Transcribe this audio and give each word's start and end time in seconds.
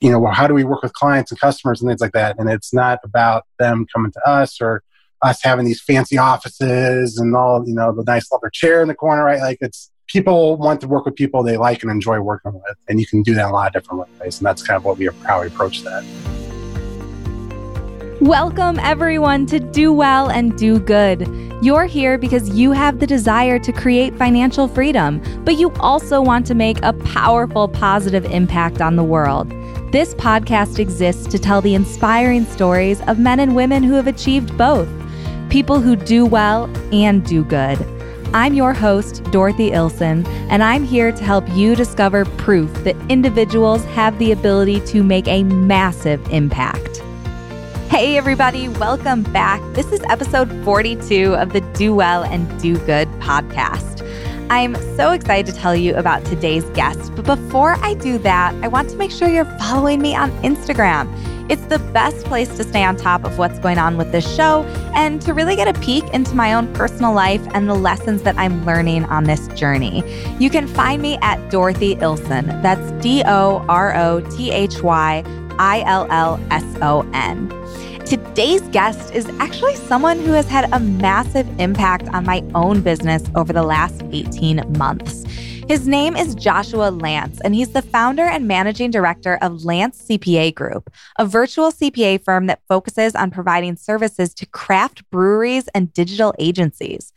you 0.00 0.10
know, 0.10 0.26
how 0.28 0.46
do 0.46 0.54
we 0.54 0.64
work 0.64 0.82
with 0.82 0.94
clients 0.94 1.30
and 1.30 1.38
customers 1.38 1.80
and 1.80 1.90
things 1.90 2.00
like 2.00 2.12
that. 2.12 2.38
And 2.38 2.48
it's 2.48 2.72
not 2.72 3.00
about 3.04 3.44
them 3.58 3.86
coming 3.92 4.10
to 4.12 4.28
us 4.28 4.60
or 4.60 4.82
us 5.22 5.42
having 5.42 5.66
these 5.66 5.82
fancy 5.82 6.16
offices 6.16 7.18
and 7.18 7.36
all, 7.36 7.62
you 7.66 7.74
know, 7.74 7.92
the 7.92 8.02
nice 8.04 8.32
leather 8.32 8.48
chair 8.50 8.80
in 8.80 8.88
the 8.88 8.94
corner, 8.94 9.22
right? 9.22 9.40
Like 9.40 9.58
it's 9.60 9.90
people 10.06 10.56
want 10.56 10.80
to 10.80 10.88
work 10.88 11.04
with 11.04 11.14
people 11.14 11.42
they 11.42 11.58
like 11.58 11.82
and 11.82 11.90
enjoy 11.90 12.18
working 12.20 12.54
with. 12.54 12.76
And 12.88 12.98
you 12.98 13.06
can 13.06 13.22
do 13.22 13.34
that 13.34 13.44
in 13.44 13.50
a 13.50 13.52
lot 13.52 13.66
of 13.68 13.82
different 13.82 14.08
ways. 14.18 14.38
And 14.38 14.46
that's 14.46 14.62
kind 14.62 14.78
of 14.78 14.84
what 14.86 14.96
we 14.96 15.10
how 15.26 15.42
we 15.42 15.48
approach 15.48 15.82
that. 15.82 16.02
Welcome, 18.22 18.78
everyone, 18.80 19.46
to 19.46 19.60
Do 19.60 19.92
Well 19.92 20.30
and 20.30 20.56
Do 20.56 20.78
Good. 20.78 21.26
You're 21.62 21.86
here 21.86 22.16
because 22.16 22.50
you 22.50 22.72
have 22.72 23.00
the 23.00 23.06
desire 23.06 23.58
to 23.58 23.72
create 23.72 24.14
financial 24.16 24.68
freedom, 24.68 25.22
but 25.44 25.56
you 25.56 25.72
also 25.80 26.22
want 26.22 26.46
to 26.46 26.54
make 26.54 26.82
a 26.82 26.92
powerful, 26.92 27.68
positive 27.68 28.24
impact 28.26 28.80
on 28.80 28.96
the 28.96 29.04
world. 29.04 29.50
This 29.90 30.14
podcast 30.14 30.78
exists 30.78 31.26
to 31.26 31.36
tell 31.36 31.60
the 31.60 31.74
inspiring 31.74 32.44
stories 32.44 33.00
of 33.08 33.18
men 33.18 33.40
and 33.40 33.56
women 33.56 33.82
who 33.82 33.94
have 33.94 34.06
achieved 34.06 34.56
both 34.56 34.88
people 35.48 35.80
who 35.80 35.96
do 35.96 36.24
well 36.24 36.70
and 36.92 37.24
do 37.26 37.42
good. 37.42 37.76
I'm 38.32 38.54
your 38.54 38.72
host, 38.72 39.24
Dorothy 39.32 39.72
Illson, 39.72 40.24
and 40.48 40.62
I'm 40.62 40.84
here 40.84 41.10
to 41.10 41.24
help 41.24 41.44
you 41.48 41.74
discover 41.74 42.24
proof 42.24 42.72
that 42.84 42.94
individuals 43.10 43.84
have 43.86 44.16
the 44.20 44.30
ability 44.30 44.78
to 44.92 45.02
make 45.02 45.26
a 45.26 45.42
massive 45.42 46.24
impact. 46.30 46.98
Hey, 47.88 48.16
everybody, 48.16 48.68
welcome 48.68 49.24
back. 49.24 49.60
This 49.74 49.90
is 49.90 50.00
episode 50.08 50.52
42 50.64 51.34
of 51.34 51.52
the 51.52 51.62
Do 51.74 51.96
Well 51.96 52.22
and 52.22 52.60
Do 52.60 52.78
Good 52.86 53.08
podcast. 53.14 53.89
I'm 54.50 54.74
so 54.96 55.12
excited 55.12 55.54
to 55.54 55.56
tell 55.56 55.76
you 55.76 55.94
about 55.94 56.24
today's 56.24 56.64
guest, 56.70 57.14
but 57.14 57.24
before 57.24 57.76
I 57.84 57.94
do 57.94 58.18
that, 58.18 58.52
I 58.64 58.66
want 58.66 58.90
to 58.90 58.96
make 58.96 59.12
sure 59.12 59.28
you're 59.28 59.44
following 59.60 60.02
me 60.02 60.16
on 60.16 60.32
Instagram. 60.42 61.08
It's 61.48 61.64
the 61.66 61.78
best 61.92 62.26
place 62.26 62.48
to 62.56 62.64
stay 62.64 62.82
on 62.82 62.96
top 62.96 63.22
of 63.22 63.38
what's 63.38 63.60
going 63.60 63.78
on 63.78 63.96
with 63.96 64.10
this 64.10 64.28
show 64.34 64.64
and 64.92 65.22
to 65.22 65.34
really 65.34 65.54
get 65.54 65.68
a 65.68 65.80
peek 65.80 66.02
into 66.12 66.34
my 66.34 66.52
own 66.52 66.66
personal 66.74 67.12
life 67.12 67.46
and 67.54 67.68
the 67.68 67.74
lessons 67.74 68.22
that 68.22 68.36
I'm 68.38 68.66
learning 68.66 69.04
on 69.04 69.22
this 69.22 69.46
journey. 69.54 70.02
You 70.40 70.50
can 70.50 70.66
find 70.66 71.00
me 71.00 71.16
at 71.22 71.48
Dorothy 71.52 71.94
Illson. 71.94 72.60
That's 72.60 72.90
D 73.00 73.22
O 73.24 73.64
R 73.68 73.96
O 73.96 74.18
T 74.36 74.50
H 74.50 74.82
Y 74.82 75.22
I 75.60 75.84
L 75.86 76.08
L 76.10 76.40
S 76.50 76.64
O 76.82 77.08
N. 77.14 77.59
Today's 78.10 78.62
guest 78.72 79.14
is 79.14 79.28
actually 79.38 79.76
someone 79.76 80.18
who 80.18 80.32
has 80.32 80.48
had 80.48 80.68
a 80.72 80.80
massive 80.80 81.46
impact 81.60 82.08
on 82.08 82.24
my 82.24 82.42
own 82.56 82.80
business 82.80 83.22
over 83.36 83.52
the 83.52 83.62
last 83.62 84.02
18 84.10 84.64
months. 84.76 85.22
His 85.68 85.86
name 85.86 86.16
is 86.16 86.34
Joshua 86.34 86.90
Lance, 86.90 87.40
and 87.42 87.54
he's 87.54 87.68
the 87.68 87.82
founder 87.82 88.24
and 88.24 88.48
managing 88.48 88.90
director 88.90 89.38
of 89.40 89.64
Lance 89.64 90.08
CPA 90.08 90.56
Group, 90.56 90.90
a 91.20 91.24
virtual 91.24 91.70
CPA 91.70 92.24
firm 92.24 92.48
that 92.48 92.62
focuses 92.66 93.14
on 93.14 93.30
providing 93.30 93.76
services 93.76 94.34
to 94.34 94.46
craft 94.46 95.08
breweries 95.10 95.68
and 95.72 95.92
digital 95.92 96.34
agencies. 96.40 97.12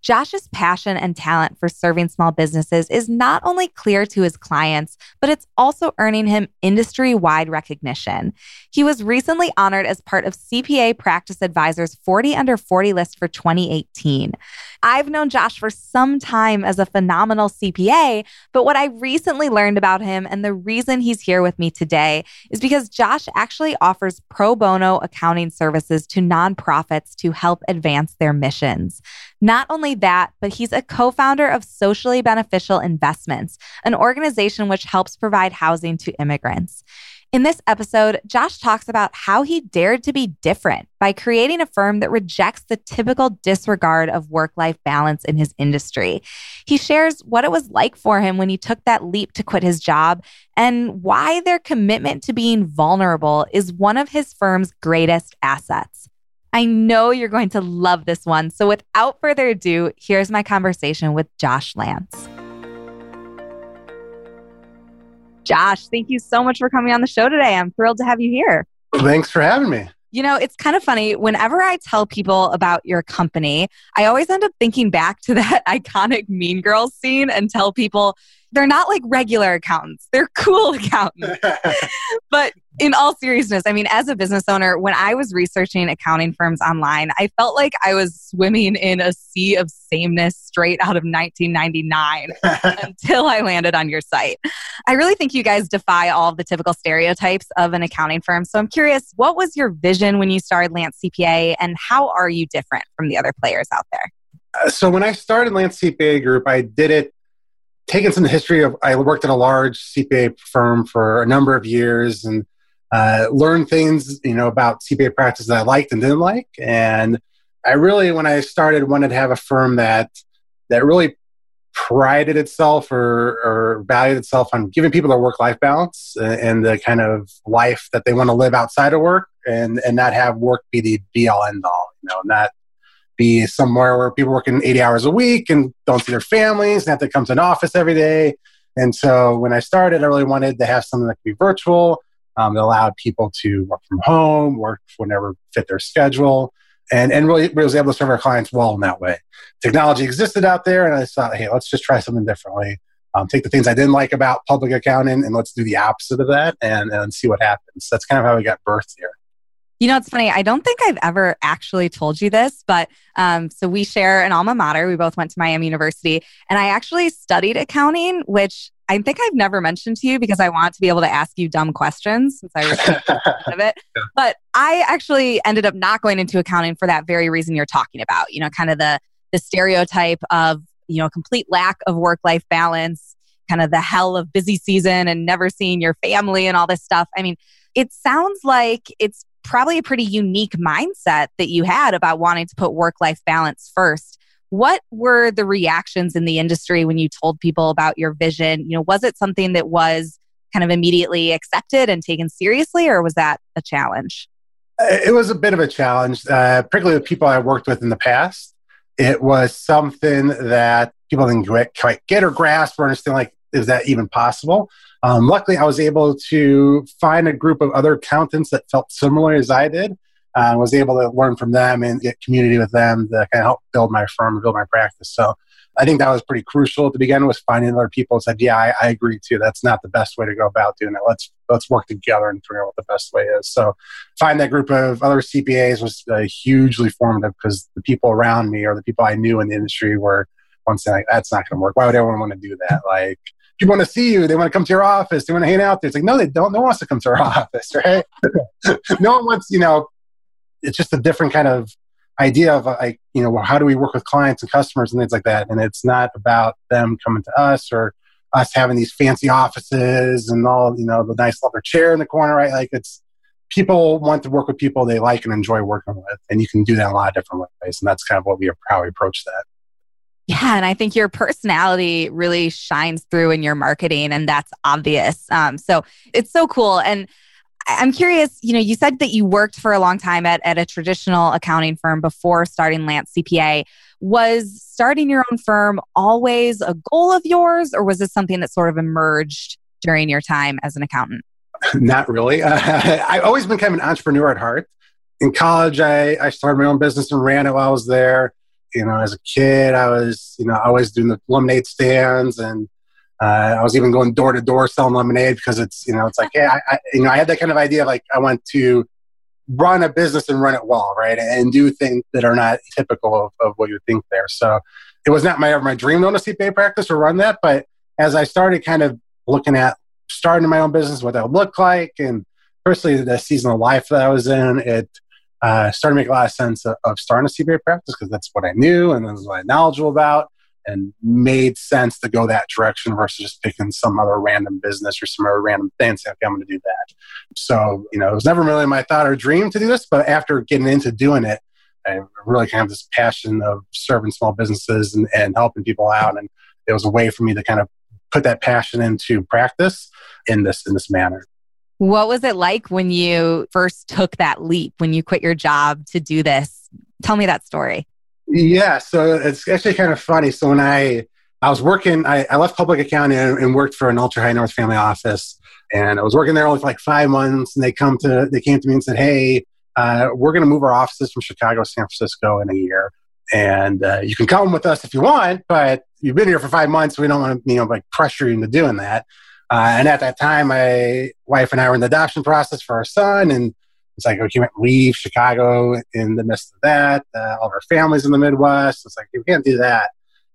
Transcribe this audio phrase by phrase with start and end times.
[0.00, 4.96] Josh's passion and talent for serving small businesses is not only clear to his clients,
[5.20, 8.32] but it's also earning him industry wide recognition.
[8.70, 13.28] He was recently honored as part of CPA Practice Advisor's 40 Under 40 list for
[13.28, 14.32] 2018.
[14.82, 19.78] I've known Josh for some time as a phenomenal CPA, but what I recently learned
[19.78, 24.20] about him and the reason he's here with me today is because Josh actually offers
[24.28, 29.00] pro bono accounting services to nonprofits to help advance their missions.
[29.40, 34.84] Not only that, but he's a co founder of Socially Beneficial Investments, an organization which
[34.84, 36.84] helps provide housing to immigrants.
[37.30, 41.66] In this episode, Josh talks about how he dared to be different by creating a
[41.66, 46.22] firm that rejects the typical disregard of work life balance in his industry.
[46.64, 49.62] He shares what it was like for him when he took that leap to quit
[49.62, 50.24] his job
[50.56, 56.08] and why their commitment to being vulnerable is one of his firm's greatest assets.
[56.54, 58.48] I know you're going to love this one.
[58.48, 62.26] So, without further ado, here's my conversation with Josh Lance.
[65.48, 67.56] Josh, thank you so much for coming on the show today.
[67.56, 68.66] I'm thrilled to have you here.
[68.94, 69.88] Thanks for having me.
[70.10, 71.16] You know, it's kind of funny.
[71.16, 75.62] Whenever I tell people about your company, I always end up thinking back to that
[75.68, 78.16] iconic Mean Girls scene and tell people,
[78.52, 80.08] they're not like regular accountants.
[80.12, 81.38] They're cool accountants.
[82.30, 86.32] but in all seriousness, I mean, as a business owner, when I was researching accounting
[86.32, 90.96] firms online, I felt like I was swimming in a sea of sameness straight out
[90.96, 92.30] of 1999
[92.84, 94.38] until I landed on your site.
[94.86, 98.44] I really think you guys defy all of the typical stereotypes of an accounting firm.
[98.44, 102.28] So I'm curious, what was your vision when you started Lance CPA and how are
[102.28, 104.12] you different from the other players out there?
[104.62, 107.12] Uh, so when I started Lance CPA Group, I did it
[107.88, 111.66] taking some history of I worked at a large CPA firm for a number of
[111.66, 112.46] years and
[112.92, 116.48] uh, learned things you know about CPA practice that I liked and didn't like.
[116.60, 117.18] And
[117.66, 120.10] I really, when I started, wanted to have a firm that
[120.70, 121.16] that really
[121.74, 126.78] prided itself or, or valued itself on giving people their work life balance and the
[126.78, 130.36] kind of life that they want to live outside of work and and not have
[130.36, 132.50] work be the be all end all you know not
[133.18, 136.84] be somewhere where people are working 80 hours a week and don't see their families
[136.84, 138.36] and have to come to an office every day.
[138.76, 142.02] And so when I started, I really wanted to have something that could be virtual
[142.38, 146.54] um, that allowed people to work from home, work whenever fit their schedule,
[146.92, 149.18] and, and really, really was able to serve our clients well in that way.
[149.60, 152.78] Technology existed out there, and I thought, hey, let's just try something differently.
[153.14, 156.20] Um, take the things I didn't like about public accounting and let's do the opposite
[156.20, 157.88] of that and, and see what happens.
[157.90, 159.10] That's kind of how we got birthed here.
[159.80, 160.30] You know, it's funny.
[160.30, 164.32] I don't think I've ever actually told you this, but um, so we share an
[164.32, 164.88] alma mater.
[164.88, 169.34] We both went to Miami University, and I actually studied accounting, which I think I've
[169.34, 172.40] never mentioned to you because I want to be able to ask you dumb questions
[172.40, 172.78] since I was
[173.52, 173.74] of it.
[174.16, 178.00] But I actually ended up not going into accounting for that very reason you're talking
[178.00, 178.32] about.
[178.32, 178.98] You know, kind of the
[179.32, 183.14] the stereotype of you know complete lack of work life balance,
[183.48, 186.82] kind of the hell of busy season and never seeing your family and all this
[186.82, 187.08] stuff.
[187.16, 187.36] I mean,
[187.74, 192.54] it sounds like it's probably a pretty unique mindset that you had about wanting to
[192.54, 194.18] put work life balance first.
[194.50, 198.60] What were the reactions in the industry when you told people about your vision?
[198.68, 200.18] You know, was it something that was
[200.52, 204.28] kind of immediately accepted and taken seriously, or was that a challenge?
[204.78, 207.88] It was a bit of a challenge, uh, particularly with people I worked with in
[207.88, 208.54] the past.
[208.96, 211.46] It was something that people didn't
[211.78, 214.70] quite get or grasp or understand, like, is that even possible?
[215.02, 219.34] Um, luckily, I was able to find a group of other accountants that felt similar
[219.34, 219.96] as I did.
[220.34, 223.40] I uh, was able to learn from them and get community with them to kind
[223.40, 225.12] of help build my firm and build my practice.
[225.12, 225.34] So
[225.78, 227.40] I think that was pretty crucial to begin with.
[227.46, 229.38] Finding other people said, "Yeah, I, I, agree too.
[229.38, 231.00] That's not the best way to go about doing it.
[231.06, 233.76] Let's let's work together and figure out what the best way is." So,
[234.18, 238.64] find that group of other CPAs was uh, hugely formative because the people around me
[238.64, 240.28] or the people I knew in the industry were
[240.66, 241.76] once like, "That's not going to work.
[241.76, 243.20] Why would everyone want to do that?" Like
[243.58, 244.26] people want to see you.
[244.26, 245.26] They want to come to your office.
[245.26, 245.88] They want to hang out there.
[245.88, 246.52] It's like, no, they don't.
[246.52, 248.04] No one wants to come to our office, right?
[249.00, 249.88] no one wants, you know,
[250.62, 251.70] it's just a different kind of
[252.20, 255.00] idea of like, you know, well, how do we work with clients and customers and
[255.00, 255.48] things like that.
[255.50, 257.94] And it's not about them coming to us or
[258.32, 262.06] us having these fancy offices and all, you know, the nice leather chair in the
[262.06, 262.50] corner, right?
[262.50, 263.02] Like it's
[263.50, 266.18] people want to work with people they like and enjoy working with.
[266.28, 267.78] And you can do that a lot of different ways.
[267.80, 269.44] And that's kind of what we, how we approach that.
[270.28, 275.24] Yeah, and I think your personality really shines through in your marketing, and that's obvious.
[275.30, 275.82] Um, so
[276.12, 276.80] it's so cool.
[276.80, 277.08] And
[277.66, 280.58] I'm curious, you know, you said that you worked for a long time at, at
[280.58, 283.64] a traditional accounting firm before starting Lance CPA.
[284.00, 288.52] Was starting your own firm always a goal of yours, or was this something that
[288.52, 291.24] sort of emerged during your time as an accountant?
[291.74, 292.42] Not really.
[292.48, 294.68] Uh, I've always been kind of an entrepreneur at heart.
[295.20, 298.34] In college, I, I started my own business and ran it while I was there
[298.74, 302.68] you know, as a kid, I was, you know, always doing the lemonade stands and
[303.20, 306.18] uh, I was even going door to door selling lemonade because it's, you know, it's
[306.18, 307.84] like, yeah, I, I, you know, I had that kind of idea.
[307.84, 308.86] Like I want to
[309.48, 311.18] run a business and run it well, right?
[311.18, 314.28] And do things that are not typical of, of what you think there.
[314.28, 314.60] So
[315.06, 317.38] it was not my, my dream to own a CPA practice or run that.
[317.42, 317.66] But
[317.98, 319.76] as I started kind of looking at
[320.08, 322.24] starting my own business, what that would look like, and
[322.64, 324.90] personally the season of life that I was in, it,
[325.42, 328.10] uh, started to make a lot of sense of, of starting a CPA practice because
[328.10, 330.30] that's what I knew and that's what I'm knowledgeable about
[330.66, 335.06] and made sense to go that direction versus just picking some other random business or
[335.06, 336.94] some other random thing and say, okay, I'm going to do that.
[337.36, 340.06] So, you know, it was never really my thought or dream to do this, but
[340.06, 341.40] after getting into doing it,
[341.86, 346.18] I really kind of this passion of serving small businesses and, and helping people out.
[346.18, 346.28] And
[346.66, 347.68] it was a way for me to kind of
[348.10, 349.90] put that passion into practice
[350.26, 351.24] in this in this manner.
[351.78, 355.86] What was it like when you first took that leap, when you quit your job
[355.86, 356.68] to do this?
[357.02, 357.86] Tell me that story.
[358.26, 360.30] Yeah, so it's actually kind of funny.
[360.32, 361.06] So when I
[361.40, 364.32] I was working, I, I left public accounting and, and, worked for an ultra high
[364.32, 365.38] net worth family office,
[365.72, 367.54] and I was working there only for like five months.
[367.56, 369.44] And they come to they came to me and said, "Hey,
[369.76, 372.92] uh, we're going to move our offices from Chicago to San Francisco in a year,
[373.32, 376.48] and uh, you can come with us if you want, but you've been here for
[376.48, 376.98] five months.
[376.98, 379.06] We don't want to you know like pressure you into doing that."
[379.50, 382.76] Uh, and at that time, my wife and I were in the adoption process for
[382.76, 383.54] our son, and
[383.96, 387.06] it's like okay, we can't leave Chicago in the midst of that.
[387.14, 388.84] Uh, all of our families in the Midwest.
[388.84, 389.90] It's like we can't do that.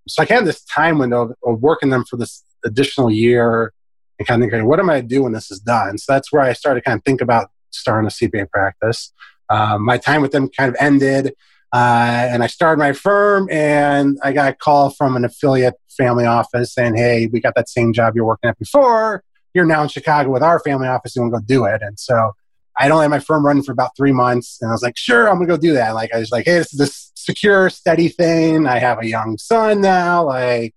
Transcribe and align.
So 0.07 0.23
I 0.23 0.25
had 0.25 0.45
this 0.45 0.63
time 0.65 0.97
window 0.97 1.33
of 1.43 1.61
working 1.61 1.89
them 1.89 2.03
for 2.03 2.17
this 2.17 2.43
additional 2.65 3.09
year 3.09 3.73
and 4.19 4.27
kind 4.27 4.43
of 4.43 4.49
thinking, 4.49 4.67
what 4.67 4.79
am 4.79 4.89
I 4.89 5.01
do 5.01 5.23
when 5.23 5.31
this 5.31 5.49
is 5.49 5.59
done? 5.59 5.97
So 5.97 6.11
that's 6.11 6.31
where 6.31 6.41
I 6.41 6.53
started 6.53 6.81
to 6.81 6.83
kind 6.83 6.97
of 6.97 7.03
think 7.05 7.21
about 7.21 7.51
starting 7.71 8.07
a 8.07 8.09
CPA 8.09 8.49
practice. 8.49 9.13
Um, 9.49 9.85
my 9.85 9.97
time 9.97 10.21
with 10.21 10.31
them 10.31 10.49
kind 10.49 10.69
of 10.69 10.75
ended. 10.79 11.33
Uh, 11.73 12.27
and 12.29 12.43
I 12.43 12.47
started 12.47 12.77
my 12.77 12.93
firm, 12.93 13.49
and 13.49 14.19
I 14.23 14.31
got 14.31 14.47
a 14.47 14.53
call 14.53 14.91
from 14.91 15.15
an 15.15 15.25
affiliate 15.25 15.73
family 15.89 16.25
office 16.25 16.71
saying, 16.71 16.95
"Hey, 16.95 17.27
we 17.33 17.41
got 17.41 17.55
that 17.55 17.67
same 17.67 17.93
job 17.93 18.15
you're 18.15 18.25
working 18.25 18.49
at 18.49 18.59
before. 18.59 19.23
You're 19.55 19.65
now 19.65 19.81
in 19.81 19.89
Chicago 19.89 20.29
with 20.29 20.43
our 20.43 20.59
family 20.59 20.87
office. 20.87 21.15
You 21.15 21.23
want 21.23 21.33
to 21.33 21.39
go 21.39 21.45
do 21.45 21.65
it?" 21.65 21.81
And 21.81 21.99
so 21.99 22.33
I'd 22.77 22.91
only 22.91 23.05
had 23.05 23.09
my 23.11 23.19
firm 23.19 23.43
running 23.43 23.63
for 23.63 23.71
about 23.71 23.97
three 23.97 24.11
months, 24.11 24.59
and 24.61 24.69
I 24.69 24.73
was 24.73 24.83
like, 24.83 24.97
"Sure, 24.97 25.27
I'm 25.27 25.35
gonna 25.35 25.47
go 25.47 25.57
do 25.57 25.73
that." 25.73 25.95
Like 25.95 26.13
I 26.13 26.19
was 26.19 26.31
like, 26.31 26.45
"Hey, 26.45 26.59
this 26.59 26.73
is 26.73 26.79
this 26.79 27.11
secure, 27.15 27.71
steady 27.71 28.07
thing. 28.07 28.67
I 28.67 28.77
have 28.77 28.99
a 29.01 29.07
young 29.07 29.39
son 29.39 29.81
now. 29.81 30.23
Like 30.25 30.75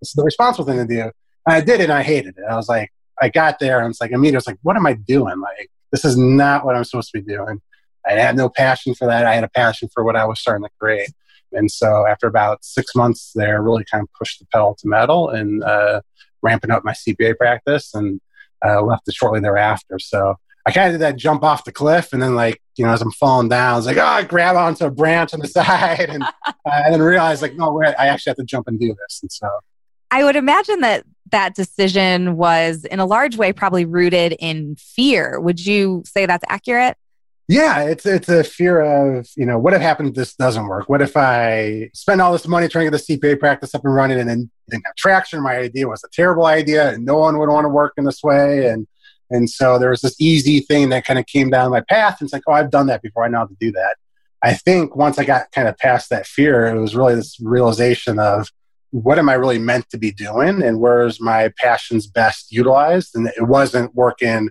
this 0.00 0.10
is 0.10 0.14
the 0.14 0.22
responsible 0.22 0.66
thing 0.66 0.78
to 0.78 0.86
do." 0.86 1.02
And 1.46 1.56
I 1.56 1.60
did 1.60 1.80
it, 1.80 1.84
and 1.84 1.92
I 1.92 2.02
hated 2.04 2.36
it. 2.38 2.44
I 2.48 2.54
was 2.54 2.68
like, 2.68 2.92
I 3.20 3.28
got 3.28 3.58
there, 3.58 3.80
and 3.80 3.90
it's 3.90 4.00
like 4.00 4.12
immediately, 4.12 4.36
I 4.36 4.38
was 4.38 4.46
like, 4.46 4.58
"What 4.62 4.76
am 4.76 4.86
I 4.86 4.92
doing? 4.92 5.40
Like 5.40 5.68
this 5.90 6.04
is 6.04 6.16
not 6.16 6.64
what 6.64 6.76
I'm 6.76 6.84
supposed 6.84 7.10
to 7.12 7.20
be 7.20 7.34
doing." 7.34 7.60
I 8.08 8.12
had 8.12 8.36
no 8.36 8.48
passion 8.48 8.94
for 8.94 9.06
that. 9.06 9.26
I 9.26 9.34
had 9.34 9.44
a 9.44 9.48
passion 9.48 9.88
for 9.92 10.04
what 10.04 10.16
I 10.16 10.24
was 10.24 10.40
starting 10.40 10.64
to 10.64 10.70
create. 10.80 11.10
And 11.52 11.70
so 11.70 12.06
after 12.06 12.26
about 12.26 12.64
six 12.64 12.94
months 12.94 13.32
there, 13.34 13.62
really 13.62 13.84
kind 13.90 14.02
of 14.02 14.08
pushed 14.12 14.38
the 14.38 14.46
pedal 14.46 14.76
to 14.80 14.88
metal 14.88 15.30
and 15.30 15.62
uh, 15.62 16.00
ramping 16.42 16.70
up 16.70 16.84
my 16.84 16.92
CPA 16.92 17.36
practice 17.36 17.94
and 17.94 18.20
uh, 18.64 18.82
left 18.82 19.08
it 19.08 19.14
shortly 19.14 19.40
thereafter. 19.40 19.98
So 19.98 20.36
I 20.66 20.70
kind 20.70 20.88
of 20.88 20.94
did 20.94 21.00
that 21.00 21.16
jump 21.16 21.44
off 21.44 21.64
the 21.64 21.72
cliff. 21.72 22.12
And 22.12 22.20
then, 22.20 22.34
like, 22.34 22.60
you 22.76 22.84
know, 22.84 22.92
as 22.92 23.00
I'm 23.00 23.10
falling 23.12 23.48
down, 23.48 23.72
I 23.72 23.76
was 23.76 23.86
like, 23.86 23.96
oh, 23.96 24.04
I 24.04 24.22
grab 24.22 24.56
onto 24.56 24.84
a 24.84 24.90
branch 24.90 25.32
on 25.32 25.40
the 25.40 25.48
side 25.48 26.10
and, 26.10 26.22
uh, 26.22 26.52
and 26.66 26.92
then 26.92 27.00
realize, 27.00 27.40
like, 27.40 27.54
no, 27.56 27.72
wait, 27.72 27.94
I 27.98 28.08
actually 28.08 28.30
have 28.30 28.36
to 28.36 28.44
jump 28.44 28.68
and 28.68 28.78
do 28.78 28.88
this. 28.88 29.20
And 29.22 29.32
so 29.32 29.48
I 30.10 30.24
would 30.24 30.36
imagine 30.36 30.80
that 30.80 31.04
that 31.30 31.54
decision 31.54 32.36
was, 32.36 32.84
in 32.84 33.00
a 33.00 33.06
large 33.06 33.36
way, 33.36 33.52
probably 33.52 33.84
rooted 33.84 34.36
in 34.38 34.76
fear. 34.76 35.40
Would 35.40 35.64
you 35.64 36.02
say 36.06 36.26
that's 36.26 36.44
accurate? 36.48 36.96
Yeah, 37.50 37.84
it's 37.84 38.04
it's 38.04 38.28
a 38.28 38.44
fear 38.44 38.80
of 38.82 39.26
you 39.34 39.46
know 39.46 39.58
what 39.58 39.72
if 39.72 39.80
happens 39.80 40.10
if 40.10 40.14
this 40.16 40.34
doesn't 40.34 40.66
work? 40.66 40.90
What 40.90 41.00
if 41.00 41.16
I 41.16 41.90
spend 41.94 42.20
all 42.20 42.30
this 42.30 42.46
money 42.46 42.68
trying 42.68 42.84
to 42.84 42.90
get 42.90 43.06
the 43.06 43.16
CPA 43.16 43.40
practice 43.40 43.74
up 43.74 43.86
and 43.86 43.94
running 43.94 44.20
and 44.20 44.28
then 44.28 44.50
didn't 44.68 44.84
have 44.84 44.94
traction? 44.96 45.42
My 45.42 45.56
idea 45.56 45.88
was 45.88 46.04
a 46.04 46.08
terrible 46.12 46.44
idea, 46.44 46.90
and 46.90 47.06
no 47.06 47.16
one 47.16 47.38
would 47.38 47.48
want 47.48 47.64
to 47.64 47.70
work 47.70 47.94
in 47.96 48.04
this 48.04 48.22
way. 48.22 48.66
And 48.66 48.86
and 49.30 49.48
so 49.48 49.78
there 49.78 49.88
was 49.88 50.02
this 50.02 50.20
easy 50.20 50.60
thing 50.60 50.90
that 50.90 51.06
kind 51.06 51.18
of 51.18 51.24
came 51.24 51.48
down 51.48 51.70
my 51.70 51.80
path. 51.80 52.20
And 52.20 52.26
it's 52.26 52.34
like, 52.34 52.42
oh, 52.46 52.52
I've 52.52 52.70
done 52.70 52.86
that 52.88 53.00
before. 53.00 53.24
I 53.24 53.28
know 53.28 53.38
how 53.38 53.46
to 53.46 53.56
do 53.58 53.72
that. 53.72 53.96
I 54.42 54.52
think 54.54 54.94
once 54.94 55.18
I 55.18 55.24
got 55.24 55.50
kind 55.52 55.68
of 55.68 55.76
past 55.78 56.10
that 56.10 56.26
fear, 56.26 56.66
it 56.66 56.78
was 56.78 56.94
really 56.94 57.14
this 57.14 57.40
realization 57.40 58.18
of 58.18 58.50
what 58.90 59.18
am 59.18 59.28
I 59.28 59.34
really 59.34 59.58
meant 59.58 59.88
to 59.90 59.98
be 59.98 60.12
doing, 60.12 60.62
and 60.62 60.80
where's 60.80 61.18
my 61.18 61.50
passions 61.56 62.06
best 62.06 62.52
utilized. 62.52 63.16
And 63.16 63.28
it 63.28 63.48
wasn't 63.48 63.94
working 63.94 64.50